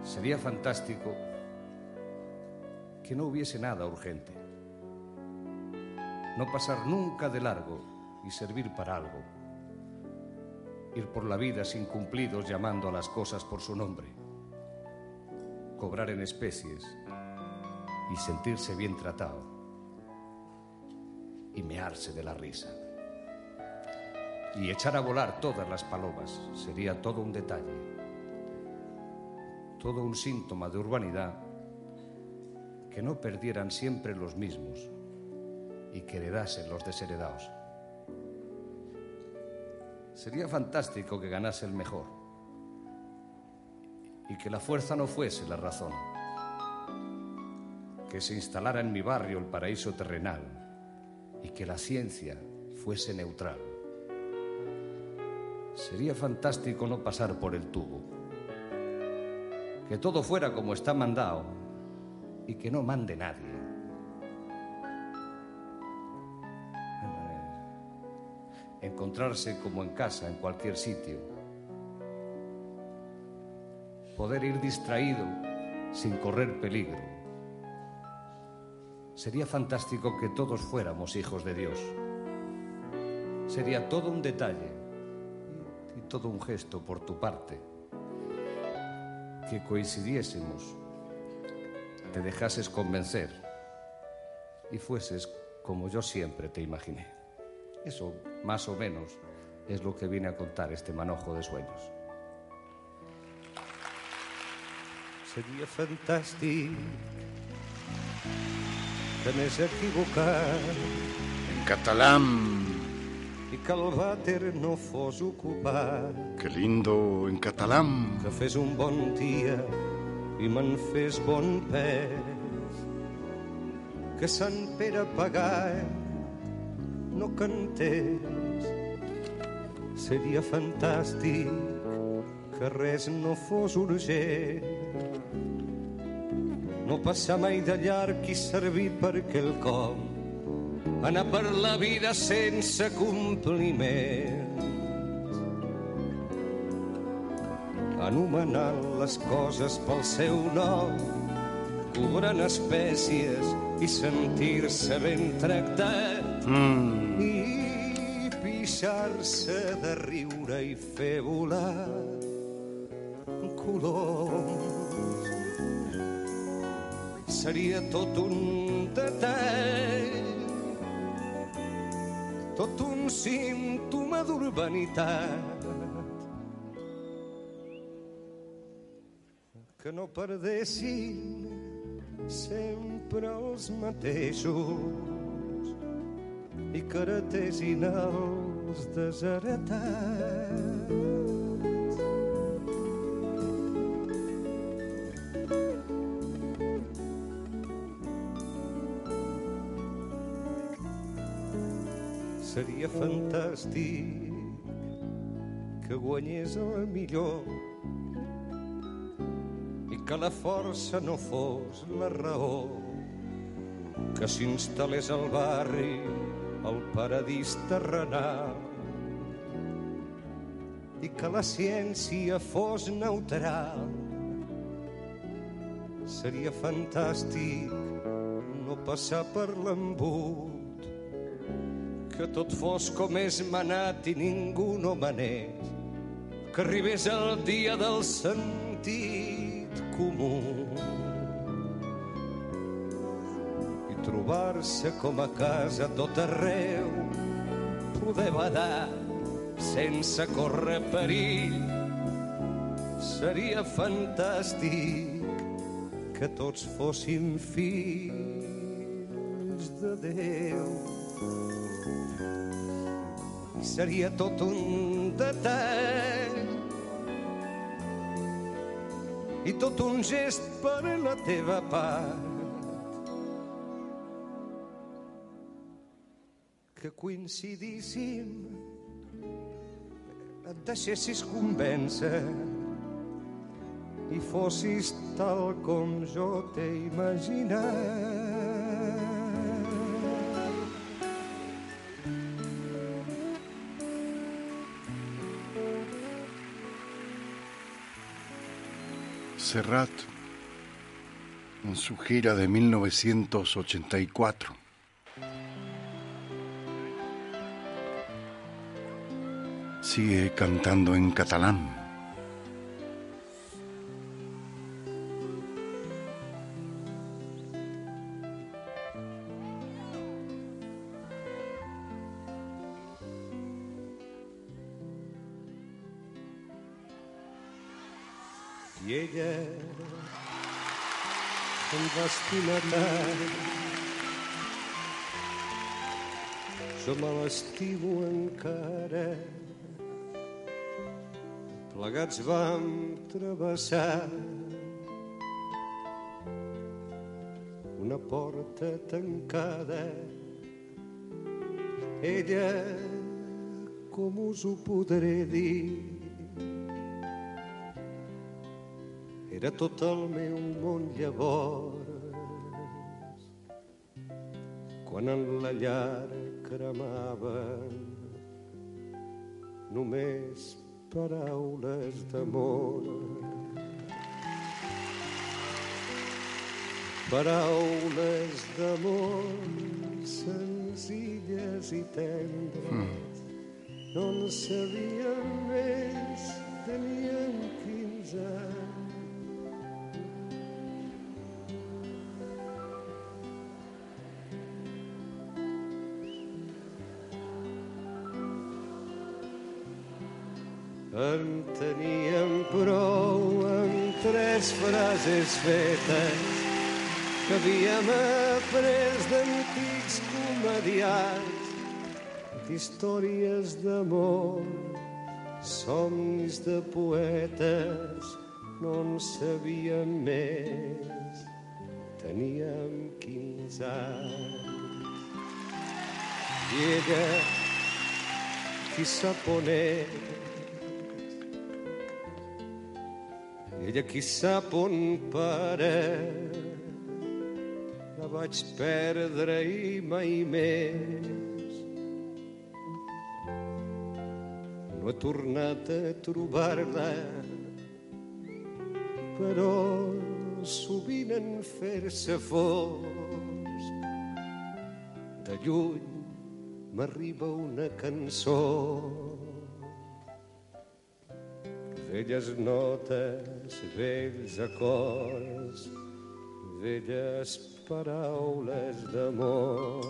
Sería 0.02 0.38
fantástico 0.38 1.14
que 3.02 3.14
no 3.14 3.26
hubiese 3.26 3.58
nada 3.58 3.86
urgente, 3.86 4.32
no 6.36 6.46
pasar 6.50 6.86
nunca 6.86 7.28
de 7.28 7.40
largo 7.40 8.20
y 8.24 8.30
servir 8.30 8.72
para 8.74 8.96
algo, 8.96 9.22
ir 10.94 11.08
por 11.08 11.24
la 11.24 11.36
vida 11.36 11.64
sin 11.64 11.84
cumplidos 11.84 12.48
llamando 12.48 12.88
a 12.88 12.92
las 12.92 13.08
cosas 13.08 13.44
por 13.44 13.60
su 13.60 13.76
nombre, 13.76 14.08
cobrar 15.78 16.10
en 16.10 16.22
especies 16.22 16.84
y 18.12 18.16
sentirse 18.16 18.74
bien 18.74 18.96
tratado 18.96 19.42
y 21.54 21.62
mearse 21.62 22.12
de 22.12 22.22
la 22.22 22.34
risa. 22.34 22.81
Y 24.54 24.70
echar 24.70 24.96
a 24.96 25.00
volar 25.00 25.40
todas 25.40 25.68
las 25.68 25.82
palomas 25.84 26.40
sería 26.54 27.00
todo 27.00 27.22
un 27.22 27.32
detalle, 27.32 27.72
todo 29.78 30.04
un 30.04 30.14
síntoma 30.14 30.68
de 30.68 30.78
urbanidad 30.78 31.34
que 32.90 33.02
no 33.02 33.18
perdieran 33.20 33.70
siempre 33.70 34.14
los 34.14 34.36
mismos 34.36 34.90
y 35.92 36.02
que 36.02 36.18
heredasen 36.18 36.68
los 36.68 36.84
desheredados. 36.84 37.50
Sería 40.14 40.46
fantástico 40.46 41.18
que 41.18 41.30
ganase 41.30 41.64
el 41.64 41.72
mejor 41.72 42.04
y 44.28 44.36
que 44.36 44.50
la 44.50 44.60
fuerza 44.60 44.94
no 44.94 45.06
fuese 45.06 45.48
la 45.48 45.56
razón, 45.56 45.92
que 48.10 48.20
se 48.20 48.34
instalara 48.34 48.80
en 48.80 48.92
mi 48.92 49.00
barrio 49.00 49.38
el 49.38 49.46
paraíso 49.46 49.94
terrenal 49.94 51.40
y 51.42 51.50
que 51.50 51.64
la 51.64 51.78
ciencia 51.78 52.38
fuese 52.84 53.14
neutral. 53.14 53.71
Sería 55.74 56.14
fantástico 56.14 56.86
no 56.86 57.02
pasar 57.02 57.40
por 57.40 57.54
el 57.54 57.70
tubo, 57.70 58.02
que 59.88 59.96
todo 59.96 60.22
fuera 60.22 60.52
como 60.52 60.74
está 60.74 60.92
mandado 60.92 61.44
y 62.46 62.56
que 62.56 62.70
no 62.70 62.82
mande 62.82 63.16
nadie. 63.16 63.52
Eh, 67.04 68.86
Encontrarse 68.86 69.60
como 69.60 69.82
en 69.82 69.90
casa, 69.90 70.28
en 70.28 70.34
cualquier 70.34 70.76
sitio. 70.76 71.18
Poder 74.14 74.44
ir 74.44 74.60
distraído 74.60 75.26
sin 75.92 76.18
correr 76.18 76.60
peligro. 76.60 76.98
Sería 79.14 79.46
fantástico 79.46 80.18
que 80.20 80.28
todos 80.30 80.60
fuéramos 80.60 81.16
hijos 81.16 81.44
de 81.44 81.54
Dios. 81.54 81.78
Sería 83.46 83.88
todo 83.88 84.10
un 84.10 84.20
detalle 84.20 84.81
todo 86.12 86.28
un 86.28 86.42
gesto 86.42 86.78
por 86.78 87.00
tu 87.06 87.18
parte. 87.18 87.58
Que 89.48 89.64
coincidiésemos, 89.64 90.76
te 92.12 92.20
dejases 92.20 92.68
convencer 92.68 93.30
y 94.70 94.76
fueses 94.76 95.26
como 95.62 95.88
yo 95.88 96.02
siempre 96.02 96.50
te 96.50 96.60
imaginé. 96.60 97.06
Eso, 97.86 98.12
más 98.44 98.68
o 98.68 98.76
menos, 98.76 99.16
es 99.66 99.82
lo 99.82 99.96
que 99.96 100.06
viene 100.06 100.28
a 100.28 100.36
contar 100.36 100.70
este 100.70 100.92
manojo 100.92 101.32
de 101.32 101.42
sueños. 101.42 101.80
Sería 105.32 105.66
fantástico 105.66 106.74
a 109.24 109.64
equivocar 109.64 110.60
En 111.56 111.64
catalán, 111.64 112.61
i 113.52 113.58
que 113.60 113.74
el 113.74 113.90
vàter 113.92 114.52
no 114.56 114.72
fos 114.80 115.20
ocupat, 115.20 116.16
qué 116.40 116.48
lindo 116.48 117.28
en 117.28 117.36
catalán. 117.36 118.18
que 118.22 118.30
fes 118.30 118.56
un 118.56 118.76
bon 118.76 119.12
dia 119.18 119.58
i 120.40 120.48
me'n 120.48 120.76
fes 120.92 121.20
bon 121.26 121.60
pes, 121.70 122.80
que 124.18 124.28
Sant 124.28 124.76
Pere 124.78 125.04
pagar 125.16 125.84
no 127.12 127.28
cantés. 127.36 128.70
Seria 130.00 130.40
fantàstic 130.42 131.50
que 132.56 132.70
res 132.72 133.08
no 133.12 133.34
fos 133.36 133.76
urgent, 133.76 134.64
no 136.88 136.98
passar 137.04 137.36
mai 137.38 137.60
de 137.60 137.76
llarg 137.84 138.24
i 138.32 138.34
servir 138.34 138.88
per 139.02 139.14
quelcom, 139.28 140.11
anar 141.02 141.24
per 141.32 141.42
la 141.64 141.76
vida 141.80 142.12
sense 142.14 142.88
compliments, 142.94 144.68
anomenant 148.02 148.80
les 149.00 149.18
coses 149.26 149.78
pel 149.86 150.02
seu 150.06 150.38
nom, 150.56 150.94
cobrant 151.96 152.42
espècies 152.46 153.52
i 153.82 153.90
sentir-se 153.90 154.98
ben 155.02 155.28
tractat. 155.42 156.46
Mm, 156.46 157.20
i 157.22 158.30
pixar-se 158.42 159.60
de 159.82 159.94
riure 160.06 160.62
i 160.70 160.74
fer 160.96 161.18
volar 161.26 161.88
coloms. 163.62 165.30
Seria 167.26 167.80
tot 167.90 168.18
un 168.22 168.88
detall, 168.94 170.41
tot 172.56 172.80
un 172.84 173.08
símptoma 173.10 174.22
d'urbanitat 174.28 175.66
que 179.82 179.90
no 179.90 180.06
perdessin 180.06 181.18
sempre 182.30 183.26
els 183.34 183.70
mateixos 183.82 184.94
i 186.72 186.80
que 186.88 187.02
heretessin 187.02 187.82
els 187.90 188.86
desheretats. 188.94 190.30
Seria 202.62 202.86
fantàstic 202.86 204.34
que 205.82 205.96
guanyés 205.98 206.52
el 206.62 206.84
millor 206.94 207.48
i 209.90 209.98
que 210.06 210.18
la 210.24 210.30
força 210.30 211.00
no 211.02 211.16
fos 211.18 211.80
la 212.02 212.10
raó, 212.12 212.60
que 214.14 214.30
s'instal·lés 214.30 215.10
al 215.16 215.26
barri 215.34 215.96
el 216.70 216.78
paradís 216.94 217.56
terrenal 217.72 218.54
i 221.02 221.10
que 221.18 221.34
la 221.34 221.42
ciència 221.50 222.38
fos 222.46 222.86
neutral. 222.94 223.90
Seria 226.20 226.54
fantàstic 226.62 227.74
no 228.62 228.78
passar 228.86 229.26
per 229.34 229.50
l'embut, 229.50 230.51
que 232.22 232.28
tot 232.30 232.52
fos 232.54 232.84
com 232.94 233.16
és 233.18 233.40
manat 233.50 234.06
i 234.06 234.12
ningú 234.14 234.78
no 234.78 234.92
manés, 234.94 235.50
que 236.54 236.62
arribés 236.62 237.06
el 237.10 237.42
dia 237.42 237.74
del 237.80 237.98
sentit 238.06 239.80
comú 239.96 240.38
i 243.90 243.98
trobar-se 244.06 244.94
com 245.02 245.18
a 245.18 245.26
casa 245.34 245.90
tot 245.98 246.14
arreu, 246.28 246.86
poder 247.98 248.30
badar 248.38 248.86
sense 249.72 250.22
córrer 250.30 250.78
perill. 250.94 251.58
Seria 253.02 253.66
fantàstic 253.66 255.26
que 256.14 256.30
tots 256.38 256.70
fóssim 256.78 257.34
fills 257.50 258.54
de 259.82 259.96
Déu. 260.06 261.01
Seria 263.62 264.10
tot 264.18 264.40
un 264.44 265.12
detall 265.16 266.36
i 269.48 269.54
tot 269.58 269.80
un 269.82 270.02
gest 270.06 270.44
per 270.62 270.82
la 271.02 271.14
teva 271.26 271.60
part 271.70 272.28
que 276.82 276.90
coincidíssim 276.98 278.32
et 280.50 280.64
deixessis 280.66 281.22
convèncer 281.30 282.22
i 284.12 284.18
fossis 284.32 284.90
tal 285.18 285.54
com 285.62 286.02
jo 286.14 286.28
t'he 286.56 286.68
imaginat. 286.88 288.21
Serrat 299.52 299.90
en 301.62 301.76
su 301.76 301.98
gira 301.98 302.34
de 302.34 302.48
1984. 302.48 304.56
Sigue 309.82 310.32
cantando 310.34 310.94
en 310.94 311.10
catalán. 311.10 311.81
Em 332.32 332.46
va 332.46 332.56
estimar 332.56 332.60
tant. 332.70 333.52
Jo 336.84 336.94
me 336.96 337.10
l'estimo 337.18 337.92
encara. 338.06 339.06
Plegats 341.74 342.20
vam 342.24 342.96
travessar 343.12 344.08
una 347.78 347.98
porta 347.98 348.78
tancada. 348.88 349.84
Ella, 352.02 352.50
com 353.92 354.18
us 354.28 354.44
ho 354.44 354.56
podré 354.64 355.24
dir, 355.24 355.84
era 359.30 359.50
tot 359.50 359.82
el 359.86 360.06
meu 360.10 360.36
món 360.62 360.90
llavors 360.98 361.91
quan 364.92 365.08
en 365.08 365.22
la 365.40 365.50
llar 365.56 366.04
cremaven 366.44 367.76
només 369.72 370.48
paraules 370.92 372.02
d'amor. 372.12 372.90
Paraules 377.08 378.44
d'amor 378.58 379.30
senzilles 380.16 381.72
i 381.72 381.80
tendres 381.96 383.22
no 383.94 384.04
en 384.10 384.20
sabíem 384.42 385.32
més 385.48 386.28
teníem 386.68 387.40
15 387.64 388.28
anys 388.28 388.61
En 401.02 401.42
teníem 401.58 402.44
prou 402.52 403.22
amb 403.48 403.96
tres 404.04 404.52
frases 404.54 405.34
fetes 405.42 406.20
que 407.26 407.34
havíem 407.38 407.88
après 408.36 409.00
d'antics 409.10 409.96
comedians, 410.12 411.48
d'històries 412.46 413.56
d'amor, 413.64 414.46
somnis 415.42 416.38
de 416.46 416.60
poetes, 416.76 418.14
no 418.62 418.78
en 418.84 418.94
sabíem 419.02 419.98
més, 420.06 421.26
teníem 422.04 422.92
15 423.02 423.64
anys. 423.72 424.86
Ella, 426.70 427.06
qui 428.76 428.86
sap 428.86 429.32
on 429.34 429.50
és, 429.50 430.31
ella 433.66 433.82
qui 433.86 434.02
sap 434.02 434.52
on 434.54 434.76
para 435.12 435.72
la 437.98 438.08
vaig 438.10 438.44
perdre 438.58 439.38
i 439.46 439.80
mai 439.80 440.22
més. 440.26 441.58
No 444.78 444.90
he 444.90 444.96
tornat 445.06 445.70
a 445.70 445.82
trobar-la 446.02 446.90
però 449.22 449.54
sovint 450.42 451.12
en 451.14 451.28
fer-se 451.46 452.18
fosc 452.18 453.86
de 455.28 455.36
lluny 455.44 455.90
m'arriba 456.74 457.28
una 457.46 457.68
cançó 457.82 458.38
velles 461.92 462.38
notes, 462.38 463.60
vells 463.76 464.38
acords, 464.40 465.68
velles 466.62 467.36
paraules 467.68 468.78
d'amor. 468.94 469.84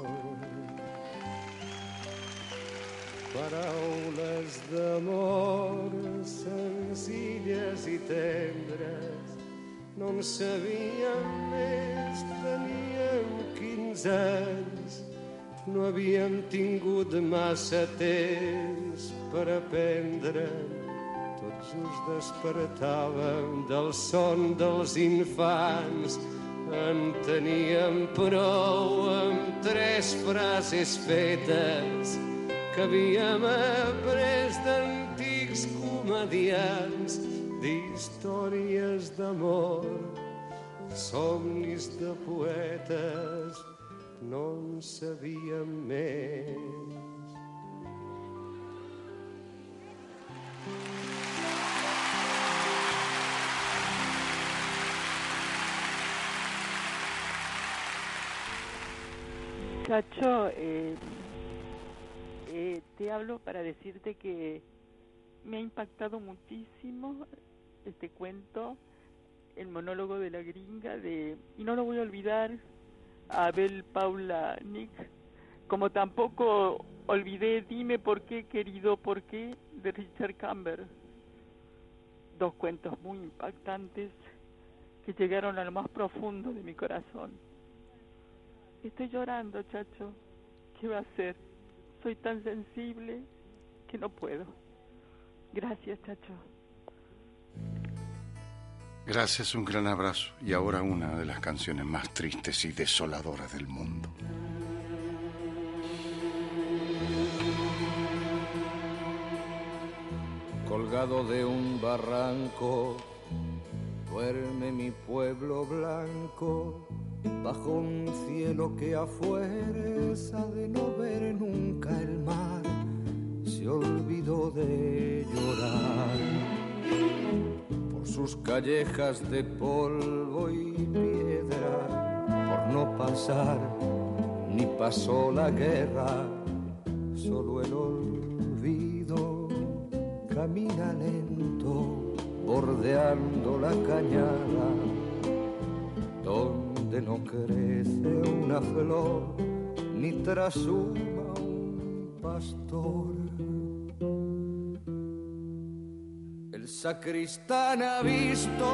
Paraules 3.32 4.58
d'amor 4.72 5.94
senzilles 6.26 7.86
i 7.86 7.96
tendres, 8.10 9.38
no 9.94 10.10
en 10.10 10.20
sabíem 10.26 11.32
més, 11.54 12.26
teníem 12.42 13.32
15 13.62 14.18
anys, 14.18 15.00
no 15.70 15.86
havíem 15.86 16.40
tingut 16.50 17.14
massa 17.30 17.86
temps 18.02 19.12
per 19.30 19.46
aprendre 19.62 20.48
tots 20.50 20.81
just 21.70 22.02
despertàvem 22.08 23.66
del 23.68 23.92
son 23.92 24.54
dels 24.58 24.96
infants. 24.96 26.18
En 26.72 27.12
teníem 27.26 28.06
prou 28.16 29.08
amb 29.12 29.60
tres 29.64 30.14
frases 30.24 30.96
fetes 31.04 32.16
que 32.72 32.86
havíem 32.86 33.44
après 33.44 34.56
d'antics 34.64 35.66
comedians, 35.76 37.20
d'històries 37.60 39.12
d'amor, 39.18 39.84
somnis 40.96 41.90
de 42.00 42.16
poetes, 42.24 43.60
no 44.24 44.46
en 44.56 44.80
sabíem 44.80 45.68
més. 45.92 47.11
Chacho, 59.84 60.48
eh, 60.56 60.94
eh, 62.48 62.80
te 62.96 63.10
hablo 63.10 63.40
para 63.40 63.62
decirte 63.62 64.14
que 64.14 64.62
me 65.44 65.56
ha 65.56 65.60
impactado 65.60 66.20
muchísimo 66.20 67.26
este 67.84 68.08
cuento, 68.08 68.76
el 69.56 69.68
monólogo 69.68 70.18
de 70.18 70.30
la 70.30 70.40
gringa 70.42 70.96
de 70.96 71.36
y 71.58 71.64
no 71.64 71.74
lo 71.74 71.84
voy 71.84 71.98
a 71.98 72.02
olvidar 72.02 72.52
Abel 73.28 73.84
Paula 73.84 74.58
Nick, 74.64 74.90
como 75.66 75.90
tampoco 75.90 76.86
olvidé 77.06 77.62
Dime 77.62 77.98
por 77.98 78.22
qué, 78.22 78.44
querido, 78.44 78.96
por 78.96 79.22
qué 79.22 79.56
de 79.82 79.92
Richard 79.92 80.36
Camber. 80.36 80.86
Dos 82.38 82.54
cuentos 82.54 82.98
muy 83.00 83.18
impactantes 83.18 84.10
que 85.04 85.12
llegaron 85.12 85.58
a 85.58 85.64
lo 85.64 85.72
más 85.72 85.88
profundo 85.88 86.52
de 86.52 86.62
mi 86.62 86.74
corazón. 86.74 87.32
Estoy 88.82 89.08
llorando, 89.08 89.62
chacho. 89.64 90.12
¿Qué 90.80 90.88
va 90.88 90.98
a 90.98 91.00
hacer? 91.00 91.36
Soy 92.02 92.16
tan 92.16 92.42
sensible 92.42 93.20
que 93.86 93.98
no 93.98 94.08
puedo. 94.08 94.44
Gracias, 95.52 96.00
chacho. 96.02 96.32
Gracias, 99.06 99.54
un 99.54 99.64
gran 99.64 99.86
abrazo. 99.86 100.32
Y 100.40 100.52
ahora 100.52 100.82
una 100.82 101.16
de 101.16 101.26
las 101.26 101.40
canciones 101.40 101.84
más 101.84 102.12
tristes 102.14 102.64
y 102.64 102.72
desoladoras 102.72 103.52
del 103.52 103.66
mundo. 103.66 104.12
Colgado 110.72 111.22
de 111.24 111.44
un 111.44 111.78
barranco, 111.82 112.96
duerme 114.10 114.72
mi 114.72 114.90
pueblo 114.90 115.66
blanco, 115.66 116.86
bajo 117.44 117.72
un 117.72 118.06
cielo 118.26 118.74
que 118.74 118.94
a 118.94 119.04
de 119.04 120.68
no 120.68 120.96
ver 120.98 121.34
nunca 121.34 121.90
el 122.00 122.18
mar, 122.20 122.62
se 123.44 123.68
olvidó 123.68 124.50
de 124.50 125.26
llorar. 125.34 126.16
Por 127.92 128.06
sus 128.06 128.36
callejas 128.36 129.30
de 129.30 129.44
polvo 129.44 130.48
y 130.48 130.72
piedra, 130.86 132.24
por 132.48 132.74
no 132.74 132.96
pasar, 132.96 133.58
ni 134.48 134.64
pasó 134.78 135.30
la 135.30 135.50
guerra, 135.50 136.24
solo 137.14 137.60
el 137.60 137.74
olvido 137.74 138.11
camina 140.42 140.92
lento, 140.94 142.14
bordeando 142.44 143.60
la 143.60 143.70
cañada, 143.86 144.68
donde 146.24 147.00
no 147.00 147.22
crece 147.22 148.08
una 148.42 148.60
flor, 148.60 149.36
ni 149.94 150.10
trasuma 150.24 151.28
un 151.38 152.18
pastor. 152.20 153.14
El 156.52 156.66
sacristán 156.66 157.80
ha 157.82 158.02
visto 158.02 158.66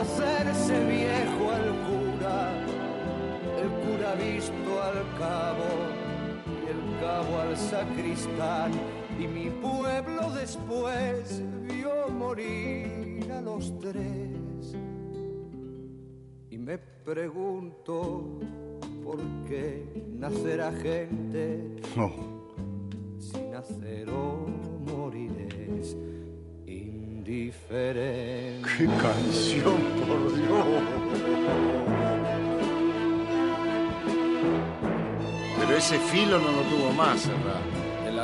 hacerse 0.00 0.74
viejo 0.86 1.42
al 1.58 1.68
cura, 1.86 2.50
el 3.62 3.70
cura 3.84 4.10
ha 4.10 4.16
visto 4.16 4.70
al 4.88 5.00
cabo 5.22 5.70
y 6.62 6.70
el 6.74 6.82
cabo 7.00 7.38
al 7.42 7.56
sacristán 7.56 9.01
y 9.18 9.26
mi 9.26 9.50
pueblo 9.50 10.30
después 10.32 11.42
vio 11.68 12.08
morir 12.08 13.30
a 13.32 13.40
los 13.40 13.76
tres. 13.78 14.76
Y 16.50 16.58
me 16.58 16.78
pregunto 16.78 18.38
por 19.04 19.18
qué 19.48 19.84
nacerá 20.18 20.72
gente 20.72 21.76
Oh, 21.96 22.10
si 23.18 23.38
nacer 23.50 24.08
o 24.10 24.46
morir 24.86 25.32
es 25.78 25.96
indiferente. 26.66 28.68
¡Qué 28.78 28.86
canción, 28.86 29.76
por 30.06 30.34
Dios! 30.34 30.82
Pero 35.58 35.76
ese 35.76 35.98
filo 35.98 36.38
no 36.38 36.52
lo 36.52 36.62
tuvo 36.62 36.92
más, 36.92 37.28
¿verdad? 37.28 37.60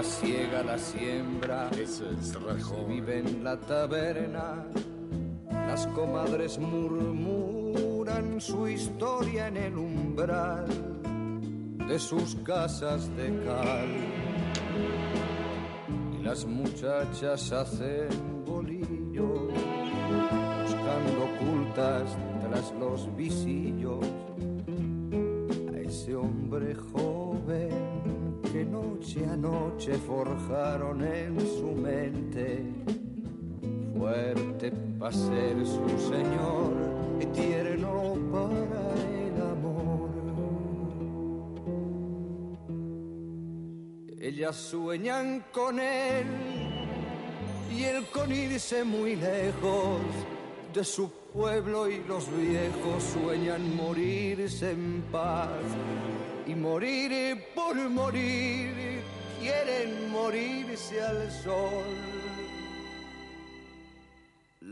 De 0.08 0.64
la 0.64 0.78
siembra, 0.78 1.68
Eso 1.78 2.10
es 2.10 2.28
se 2.28 2.84
vive 2.88 3.18
en 3.18 3.44
la 3.44 3.60
taberna. 3.60 4.64
Las 5.50 5.86
comadres 5.88 6.58
murmuran 6.58 8.40
su 8.40 8.66
historia 8.66 9.48
en 9.48 9.58
el 9.58 9.76
umbral 9.76 10.66
de 11.86 11.98
sus 11.98 12.36
casas 12.36 13.14
de 13.16 13.28
cal. 13.44 13.88
Y 16.18 16.22
las 16.22 16.46
muchachas 16.46 17.52
hacen 17.52 18.08
bolillos, 18.46 19.52
buscando 20.62 21.28
ocultas 21.34 22.16
tras 22.48 22.72
los 22.80 23.14
visillos 23.14 24.06
a 25.70 25.78
ese 25.78 26.16
hombre 26.16 26.74
joven 26.74 27.87
noche 29.16 29.94
a 29.94 29.98
forjaron 29.98 31.02
en 31.02 31.40
su 31.40 31.72
mente 31.72 32.62
fuerte 33.96 34.70
para 34.98 35.12
ser 35.12 35.56
su 35.64 35.88
señor 35.98 36.74
y 37.20 37.26
tierno 37.26 38.14
para 38.30 38.94
el 39.24 39.42
amor. 39.42 40.10
Ellas 44.20 44.56
sueñan 44.56 45.44
con 45.52 45.80
él 45.80 46.26
y 47.74 47.84
él 47.84 48.04
con 48.12 48.30
irse 48.30 48.84
muy 48.84 49.16
lejos 49.16 50.00
de 50.74 50.84
su 50.84 51.10
pueblo 51.32 51.88
y 51.88 52.04
los 52.04 52.28
viejos 52.36 53.02
sueñan 53.14 53.74
morirse 53.74 54.72
en 54.72 55.02
paz 55.10 55.48
y 56.46 56.54
morir 56.54 57.42
por 57.54 57.76
morir 57.88 58.87
quieren 59.40 60.10
morirse 60.10 61.02
al 61.02 61.30
sol 61.30 62.18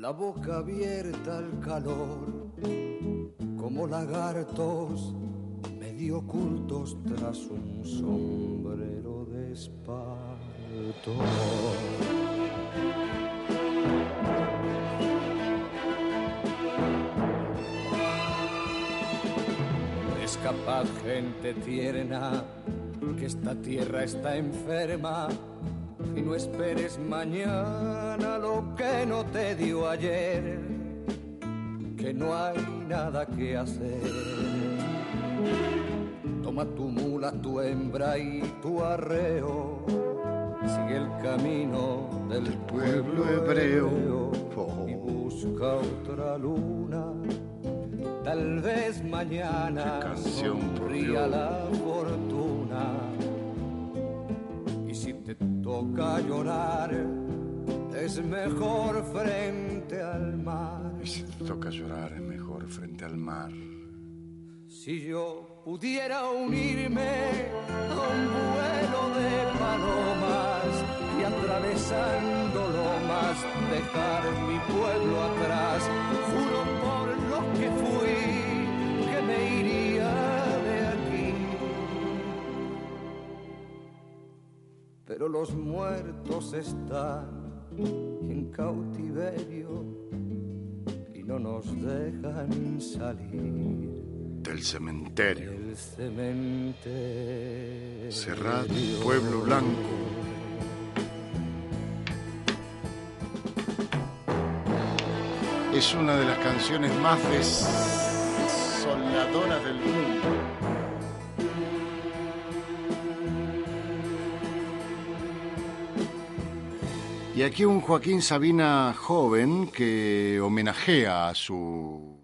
la 0.00 0.10
boca 0.10 0.58
abierta 0.58 1.38
al 1.38 1.58
calor, 1.58 2.52
como 3.56 3.86
lagartos 3.86 5.14
medio 5.78 6.18
ocultos 6.18 6.96
tras 7.08 7.38
un 7.46 7.82
sombrero 7.84 9.24
de 9.24 9.52
espanto. 9.52 11.14
Es 20.22 20.36
capaz 20.36 20.86
gente 21.02 21.54
tierna 21.54 22.44
que 23.14 23.26
esta 23.26 23.54
tierra 23.54 24.02
está 24.04 24.36
enferma 24.36 25.28
y 26.16 26.22
no 26.22 26.34
esperes 26.34 26.98
mañana 26.98 28.38
lo 28.38 28.74
que 28.74 29.06
no 29.06 29.24
te 29.26 29.54
dio 29.54 29.88
ayer, 29.88 30.58
que 31.96 32.12
no 32.14 32.34
hay 32.34 32.56
nada 32.88 33.26
que 33.26 33.56
hacer. 33.56 34.00
Toma 36.42 36.64
tu 36.64 36.88
mula, 36.88 37.30
tu 37.32 37.60
hembra 37.60 38.18
y 38.18 38.40
tu 38.62 38.82
arreo, 38.82 39.84
sigue 40.66 40.96
el 40.96 41.08
camino 41.22 42.08
del 42.28 42.52
pueblo 42.66 43.28
hebreo 43.28 44.06
Oh. 44.58 44.88
y 44.88 44.94
busca 44.94 45.74
otra 45.74 46.38
luna. 46.38 47.12
Tal 48.24 48.60
vez 48.60 49.04
mañana 49.04 50.00
canción, 50.00 50.58
sonría 50.78 51.26
la 51.26 51.68
fortuna. 51.84 52.35
Y 54.88 54.94
si 54.94 55.12
te 55.14 55.34
toca 55.62 56.20
llorar, 56.20 56.90
es 58.00 58.24
mejor 58.24 59.04
frente 59.12 60.02
al 60.02 60.36
mar. 60.36 60.94
Y 61.02 61.06
si 61.06 61.22
te 61.22 61.44
toca 61.44 61.70
llorar 61.70 62.12
es 62.12 62.20
mejor 62.20 62.68
frente 62.68 63.04
al 63.04 63.16
mar. 63.16 63.52
Si 64.68 65.00
yo 65.00 65.62
pudiera 65.64 66.30
unirme 66.30 67.48
a 67.68 68.00
un 68.14 68.22
vuelo 68.52 69.02
de 69.18 69.32
palomas 69.58 70.72
y 71.18 71.24
atravesando 71.24 72.60
lomas 72.60 73.36
dejar 73.70 74.22
mi 74.48 74.58
pueblo 74.72 75.22
atrás. 75.22 76.45
Pero 85.18 85.30
los 85.30 85.54
muertos 85.54 86.52
están 86.52 87.24
en 87.78 88.50
cautiverio 88.50 89.82
y 91.14 91.22
no 91.22 91.38
nos 91.38 91.64
dejan 91.80 92.78
salir 92.78 93.94
Del 94.42 94.62
cementerio. 94.62 95.52
del 95.52 95.74
cementerio. 95.74 96.82
Cerrado, 98.12 98.66
pueblo 99.02 99.40
blanco. 99.40 99.80
Es 105.72 105.94
una 105.94 106.14
de 106.16 106.26
las 106.26 106.38
canciones 106.40 106.94
más 107.00 107.18
desoladoras 107.30 107.95
Y 117.36 117.42
aquí 117.42 117.66
un 117.66 117.82
Joaquín 117.82 118.22
Sabina 118.22 118.94
joven 118.94 119.66
que 119.66 120.40
homenajea 120.40 121.28
a 121.28 121.34
su... 121.34 122.18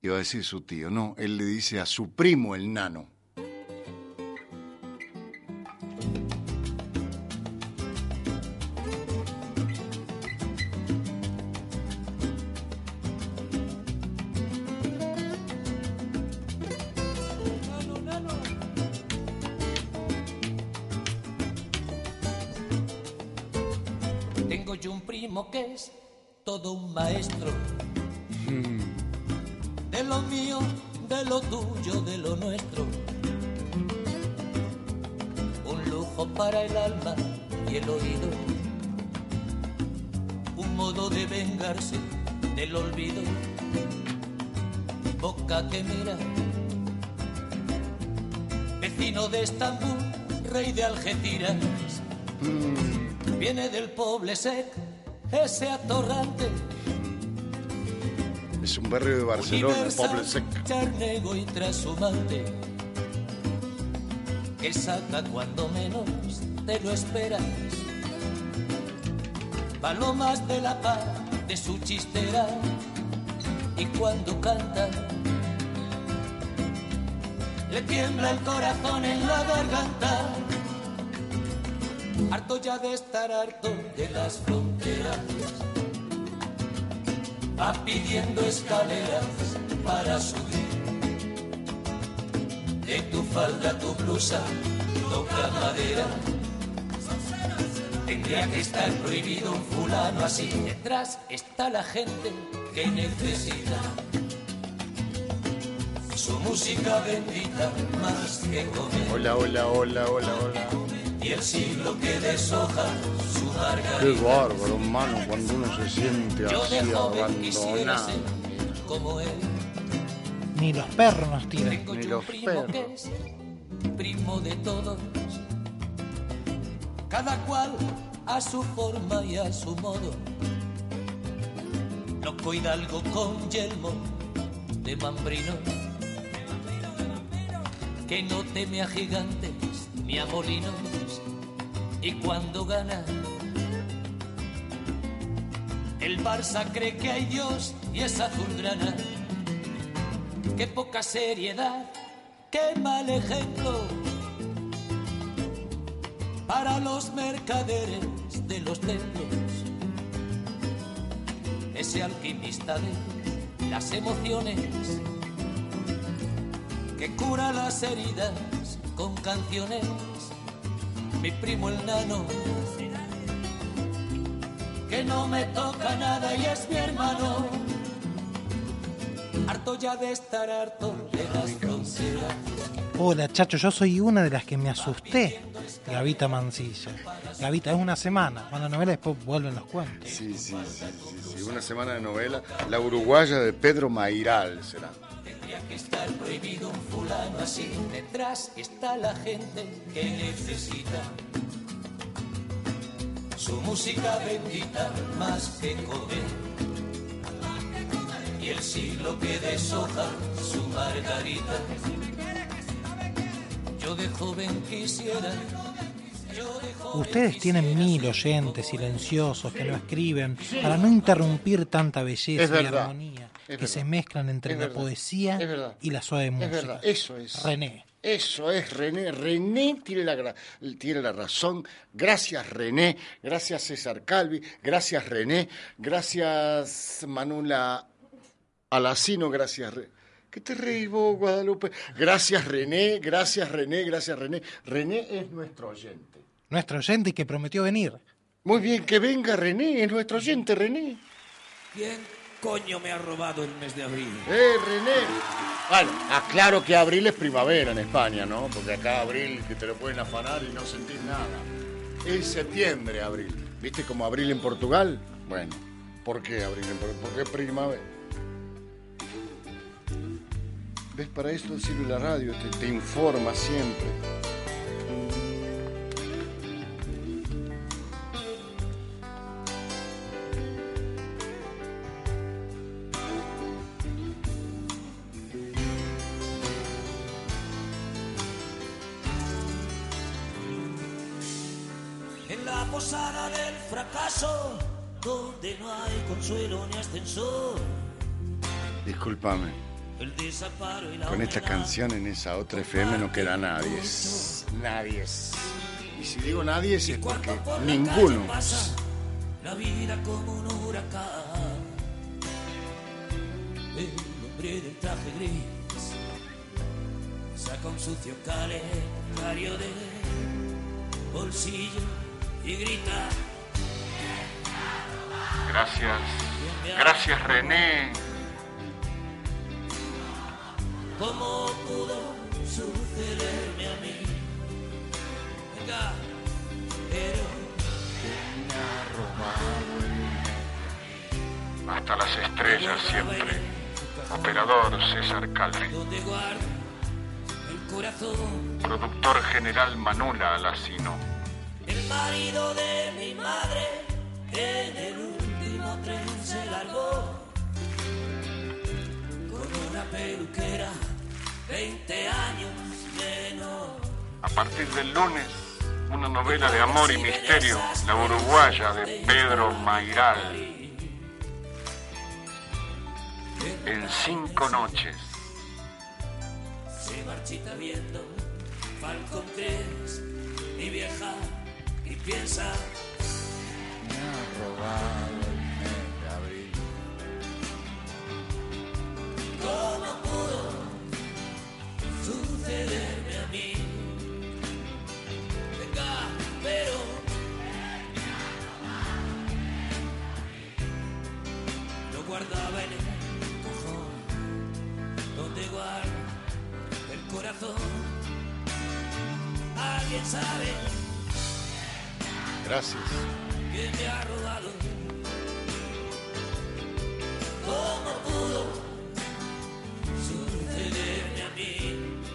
Iba 0.00 0.14
a 0.14 0.18
decir 0.18 0.44
su 0.44 0.60
tío, 0.60 0.90
no, 0.90 1.16
él 1.18 1.36
le 1.36 1.44
dice 1.44 1.80
a 1.80 1.86
su 1.86 2.14
primo 2.14 2.54
el 2.54 2.72
nano. 2.72 3.15
Ese 55.56 55.70
atorrante. 55.70 56.50
Es 58.62 58.76
un 58.76 58.90
barrio 58.90 59.16
de 59.16 59.24
Barcelona, 59.24 59.88
Poble 59.96 60.22
Sec. 60.22 60.44
Charnego 60.64 61.34
y 61.34 61.46
trashumante. 61.46 62.44
Que 64.60 64.74
saca 64.74 65.22
cuando 65.32 65.68
menos 65.68 66.04
te 66.66 66.78
lo 66.80 66.90
esperas. 66.90 67.40
Palomas 69.80 70.46
de 70.46 70.60
la 70.60 70.78
paz 70.82 71.00
de 71.48 71.56
su 71.56 71.78
chistera. 71.78 72.46
Y 73.78 73.86
cuando 73.98 74.38
canta, 74.42 74.90
le 77.70 77.80
tiembla 77.80 78.32
el 78.32 78.38
corazón 78.40 79.06
en 79.06 79.26
la 79.26 79.42
garganta. 79.44 80.34
Harto 82.30 82.60
ya 82.60 82.78
de 82.78 82.92
estar 82.92 83.32
harto 83.32 83.70
de 83.96 84.10
las 84.10 84.36
Va 87.58 87.72
pidiendo 87.84 88.40
escaleras 88.42 89.24
para 89.84 90.20
subir. 90.20 90.66
De 92.86 93.00
tu 93.10 93.22
falda, 93.24 93.78
tu 93.78 93.94
blusa, 93.94 94.40
toca 95.10 95.48
madera. 95.60 96.06
Tendría 98.06 98.46
que 98.48 98.60
estar 98.60 98.90
prohibido 99.02 99.52
un 99.52 99.62
fulano 99.64 100.24
así. 100.24 100.48
Detrás 100.64 101.18
está 101.28 101.68
la 101.70 101.82
gente 101.82 102.32
que 102.74 102.86
necesita 102.86 103.80
su 106.14 106.38
música 106.40 107.00
bendita 107.00 107.70
más 108.00 108.38
que 108.50 108.66
comer. 108.70 109.12
Hola, 109.12 109.36
hola, 109.36 109.66
hola, 109.66 110.06
hola, 110.08 110.34
hola. 110.42 110.85
Y 111.26 111.32
el 111.32 111.42
siglo 111.42 111.98
que 111.98 112.20
deshoja 112.20 112.84
su 113.32 113.50
Qué 113.50 113.58
margarita. 113.58 114.22
bárbaro, 114.22 114.74
hermano, 114.76 115.18
cuando 115.26 115.54
uno 115.54 115.76
se 115.76 115.88
siente 115.90 116.42
Yo 116.48 116.62
así 116.62 116.74
de 116.76 116.92
joven 116.92 117.34
quisiera 117.42 117.70
abandonado. 117.96 118.06
ser 118.06 118.82
como 118.86 119.20
él. 119.20 119.28
Ni 120.60 120.72
los 120.72 120.86
perros 120.94 121.28
nos 121.28 121.48
tiran. 121.48 121.70
Tengo 121.70 121.94
Ni 121.94 122.02
yo 122.04 122.08
los 122.10 122.20
un 122.20 122.26
primo 122.26 122.44
perros. 122.46 122.70
que 122.70 122.94
es 122.94 123.10
primo 123.96 124.40
de 124.40 124.54
todos. 124.56 124.98
Cada 127.08 127.36
cual 127.46 127.72
a 128.26 128.40
su 128.40 128.62
forma 128.62 129.24
y 129.24 129.36
a 129.36 129.52
su 129.52 129.74
modo. 129.76 130.12
Loco 132.22 132.54
hidalgo 132.54 133.02
con 133.12 133.50
yelmo 133.50 133.90
de 134.82 134.96
mambrino. 134.96 135.54
Que 138.06 138.22
no 138.22 138.44
teme 138.54 138.82
a 138.82 138.86
gigantes 138.86 139.50
ni 140.04 140.18
a 140.20 140.26
molinos. 140.26 140.70
Y 142.06 142.12
cuando 142.12 142.64
gana, 142.64 143.04
el 145.98 146.22
Barça 146.22 146.64
cree 146.72 146.96
que 146.96 147.10
hay 147.10 147.24
Dios 147.24 147.74
y 147.92 147.98
es 147.98 148.20
azulgrana. 148.20 148.94
Qué 150.56 150.68
poca 150.68 151.02
seriedad, 151.02 151.90
qué 152.52 152.78
mal 152.80 153.10
ejemplo 153.10 153.80
para 156.46 156.78
los 156.78 157.12
mercaderes 157.12 158.06
de 158.46 158.60
los 158.60 158.78
templos. 158.78 159.26
Ese 161.74 162.04
alquimista 162.04 162.78
de 162.78 163.68
las 163.68 163.90
emociones 163.90 164.60
que 167.00 167.16
cura 167.16 167.52
las 167.52 167.82
heridas 167.82 168.30
con 168.94 169.12
canciones. 169.16 169.84
Mi 171.26 171.32
primo 171.32 171.68
el 171.70 171.84
nano, 171.84 172.24
que 174.88 175.02
no 175.02 175.26
me 175.26 175.42
toca 175.46 175.96
nada 175.96 176.36
y 176.36 176.44
es 176.44 176.68
mi 176.70 176.76
hermano. 176.76 177.48
Harto 179.48 179.76
ya 179.76 179.96
de 179.96 180.12
estar 180.12 180.48
harto 180.48 180.94
de 181.10 181.24
las 181.34 181.50
fronteras. 181.54 182.32
Hola, 182.96 183.26
chacho, 183.26 183.56
yo 183.56 183.72
soy 183.72 183.98
una 183.98 184.22
de 184.22 184.30
las 184.30 184.44
que 184.44 184.56
me 184.56 184.70
asusté. 184.70 185.40
Gavita 185.88 186.28
Mancilla. 186.28 186.92
Gavita, 187.40 187.72
es 187.72 187.76
una 187.76 187.96
semana. 187.96 188.46
Cuando 188.48 188.68
novela 188.68 188.92
después 188.92 189.16
vuelven 189.24 189.56
los 189.56 189.64
cuentos. 189.64 190.08
Sí, 190.08 190.32
sí, 190.38 190.54
sí, 190.64 190.84
sí, 190.86 191.38
sí, 191.38 191.42
una 191.42 191.60
semana 191.60 191.94
de 191.94 192.00
novela. 192.02 192.40
La 192.70 192.78
uruguaya 192.78 193.40
de 193.40 193.52
Pedro 193.52 193.90
Mairal 193.90 194.62
será. 194.62 194.92
Tendría 195.56 195.68
que 195.68 195.74
estar 195.74 196.08
prohibido 196.18 196.68
un 196.68 196.80
fulano 196.90 197.38
así. 197.38 197.70
Detrás 197.90 198.52
está 198.56 198.96
la 198.96 199.14
gente 199.16 199.66
que 199.94 200.04
necesita 200.04 201.02
su 203.36 203.60
música 203.62 204.18
bendita 204.18 204.90
más 205.18 205.58
que 205.60 205.74
comer. 205.84 206.24
Y 208.40 208.48
el 208.48 208.58
siglo 208.58 209.18
que 209.18 209.38
deshoja 209.38 210.10
su 210.42 210.62
margarita. 210.68 211.60
Yo 213.80 213.94
de 213.94 214.08
joven 214.08 214.62
quisiera. 214.68 215.32
Ustedes 216.94 217.38
tienen 217.38 217.78
mil 217.78 218.04
oyentes 218.04 218.66
silenciosos 218.66 219.52
que 219.52 219.64
no 219.64 219.76
escriben 219.76 220.36
para 220.62 220.76
no 220.76 220.86
interrumpir 220.86 221.66
tanta 221.66 222.02
belleza 222.02 222.42
Es 222.42 222.50
y 222.50 222.52
verdad, 222.52 222.82
armonía 222.82 223.30
es 223.48 223.56
que 223.56 223.56
verdad, 223.56 223.68
se 223.68 223.84
mezclan 223.84 224.28
entre 224.28 224.52
es 224.52 224.58
la 224.58 224.66
verdad, 224.66 224.80
poesía 224.80 225.38
es 225.38 225.48
verdad, 225.48 225.76
y 225.80 225.90
la 225.90 226.02
suave 226.02 226.30
música. 226.30 226.46
Es 226.46 226.52
verdad, 226.52 226.80
eso 226.84 227.16
es. 227.16 227.42
René. 227.42 227.84
Eso 228.02 228.52
es 228.52 228.72
René. 228.72 229.10
René 229.10 229.80
tiene 229.82 230.04
la, 230.04 230.34
tiene 230.78 231.02
la 231.02 231.12
razón. 231.12 231.66
Gracias 231.92 232.48
René. 232.50 232.96
Gracias 233.20 233.64
César 233.64 234.04
Calvi. 234.04 234.40
Gracias 234.62 235.08
René. 235.08 235.48
Gracias 235.76 237.04
Manula 237.08 237.88
Alacino. 238.70 239.28
Gracias 239.28 239.74
René. 239.74 239.88
¿Qué 240.30 240.40
te 240.40 240.54
reí 240.54 240.86
vos, 240.86 241.16
Guadalupe? 241.18 241.72
Gracias 241.98 242.44
René. 242.44 243.00
Gracias 243.00 243.50
René. 243.50 243.82
Gracias 243.82 244.16
René. 244.16 244.40
René 244.64 245.06
es 245.10 245.28
nuestro 245.32 245.70
oyente. 245.70 246.20
Nuestro 246.48 246.78
oyente 246.78 247.12
que 247.12 247.26
prometió 247.26 247.64
venir. 247.64 247.94
Muy 248.44 248.60
bien, 248.60 248.84
que 248.84 249.00
venga 249.00 249.34
René, 249.34 249.82
es 249.82 249.90
nuestro 249.90 250.18
oyente 250.18 250.54
René. 250.54 250.96
¿Quién 251.74 251.98
coño 252.40 252.80
me 252.80 252.92
ha 252.92 252.98
robado 252.98 253.44
el 253.44 253.50
mes 253.56 253.74
de 253.74 253.82
abril? 253.82 254.12
¡Eh, 254.28 254.54
René! 254.64 255.06
Bueno, 255.68 255.90
aclaro 256.10 256.64
que 256.64 256.76
abril 256.76 257.06
es 257.06 257.14
primavera 257.14 257.72
en 257.72 257.78
España, 257.78 258.24
¿no? 258.24 258.48
Porque 258.52 258.74
acá 258.74 259.00
abril 259.00 259.42
que 259.48 259.54
te 259.54 259.66
lo 259.66 259.74
pueden 259.74 259.98
afanar 259.98 260.42
y 260.48 260.52
no 260.52 260.64
sentís 260.64 261.00
nada. 261.02 261.26
Es 262.06 262.26
septiembre, 262.26 263.02
abril. 263.02 263.34
¿Viste 263.60 263.82
como 263.82 264.04
abril 264.04 264.30
en 264.30 264.38
Portugal? 264.38 265.00
Bueno, 265.28 265.54
¿por 266.04 266.22
qué 266.22 266.44
abril 266.44 266.64
en 266.64 266.76
Portugal? 266.76 267.00
Porque 267.02 267.22
es 267.22 267.28
primavera. 267.30 267.82
¿Ves? 270.94 271.08
Para 271.08 271.30
esto 271.30 271.58
sirve 271.58 271.88
la 271.88 271.98
radio, 271.98 272.32
te, 272.32 272.58
te 272.58 272.68
informa 272.68 273.34
siempre. 273.34 273.86
Fracaso, 294.16 294.58
donde 295.02 295.56
no 295.58 295.72
hay 295.72 296.04
consuelo 296.08 296.66
ni 296.70 296.76
ascensor, 296.78 297.58
Discúlpame, 298.84 299.50
el 299.98 300.14
desamparo 300.16 300.92
y 300.92 300.98
la 300.98 301.06
con 301.06 301.20
esta 301.20 301.40
canción 301.40 301.90
en 301.92 302.06
esa 302.06 302.36
otra 302.36 302.60
FM 302.60 302.98
no 302.98 303.10
queda 303.10 303.36
nadie. 303.36 303.82
Nadie. 304.62 305.04
Y 306.00 306.04
si 306.04 306.20
digo 306.20 306.44
nadie 306.44 306.76
es 306.76 306.98
porque 306.98 307.32
Por 307.32 307.58
la 307.60 307.66
ninguno. 307.66 308.16
calle 308.16 308.28
pasa 308.28 308.74
la 309.42 309.54
vida 309.54 310.00
como 310.04 310.32
un 310.34 310.46
huracán. 310.46 311.56
El 313.76 313.90
hombre 314.24 314.60
del 314.60 314.76
traje 314.76 315.12
gris 315.18 315.32
saca 317.36 317.68
un 317.68 317.78
sucio 317.78 318.14
calendario 318.24 319.58
de 319.58 319.68
bolsillo 321.12 321.80
y 322.44 322.54
grita. 322.54 323.08
Gracias. 325.48 326.00
Gracias, 326.78 327.22
René. 327.24 327.92
¿Cómo 330.98 331.46
pudo 331.66 332.14
sucederme 332.44 333.66
a 333.66 333.80
mí? 333.80 333.94
Venga, 335.58 335.92
pero 336.90 337.36
Hasta 341.68 341.96
las 341.96 342.16
estrellas 342.18 342.80
siempre. 342.88 343.56
Operador 344.10 344.78
César 344.92 345.28
corazón, 347.70 348.58
Productor 348.62 349.22
general 349.24 349.76
Manula 349.76 350.36
Alacino. 350.36 350.94
el 351.66 351.82
marido 351.88 352.54
de 352.54 352.92
mi 352.98 353.14
madre, 353.14 353.84
en 354.32 354.76
el 354.76 355.05
peluquera, 359.96 360.70
20 361.48 362.08
años 362.08 362.52
menos. 362.98 363.68
A 364.22 364.28
partir 364.28 364.68
del 364.68 364.92
lunes, 364.92 365.26
una 365.90 366.08
novela 366.08 366.50
de 366.50 366.60
amor 366.60 366.90
y 366.90 366.98
misterio, 366.98 367.58
La 367.86 367.96
Uruguaya 367.96 368.72
de 368.74 369.04
Pedro 369.06 369.52
Mairal. 369.52 370.52
En 373.64 373.88
cinco 373.88 374.48
noches. 374.48 374.96
se 376.80 377.04
marchita 377.04 377.54
viendo 377.54 378.00
Falcon 378.80 379.24
3, 379.34 380.02
mi 380.56 380.70
vieja, 380.70 381.14
y 381.84 381.96
piensa, 381.96 382.52
Me 383.88 383.96
ha 383.96 384.22
robado 384.38 385.15
¿Cómo 389.46 389.90
pudo 390.02 390.40
sucederme 392.04 393.14
a 393.22 393.26
mí? 393.30 393.52
Venga, 395.58 395.92
pero... 396.42 396.76
Lo 401.92 402.02
guardaba 402.08 402.58
en 402.64 402.72
el 402.72 402.82
cojón 403.44 403.86
donde 405.16 405.46
guardo 405.46 405.96
el 406.92 407.00
corazón. 407.14 407.54
¿Alguien 409.56 410.04
sabe? 410.04 410.52
Gracias. 412.46 412.82
Que 413.52 413.70
me 413.76 413.88
ha 413.88 414.02
robado? 414.04 414.50
¿Cómo 417.44 417.92
pudo? 418.04 418.65
tenerme 420.56 421.22
a 421.22 421.30
mí. 421.36 422.05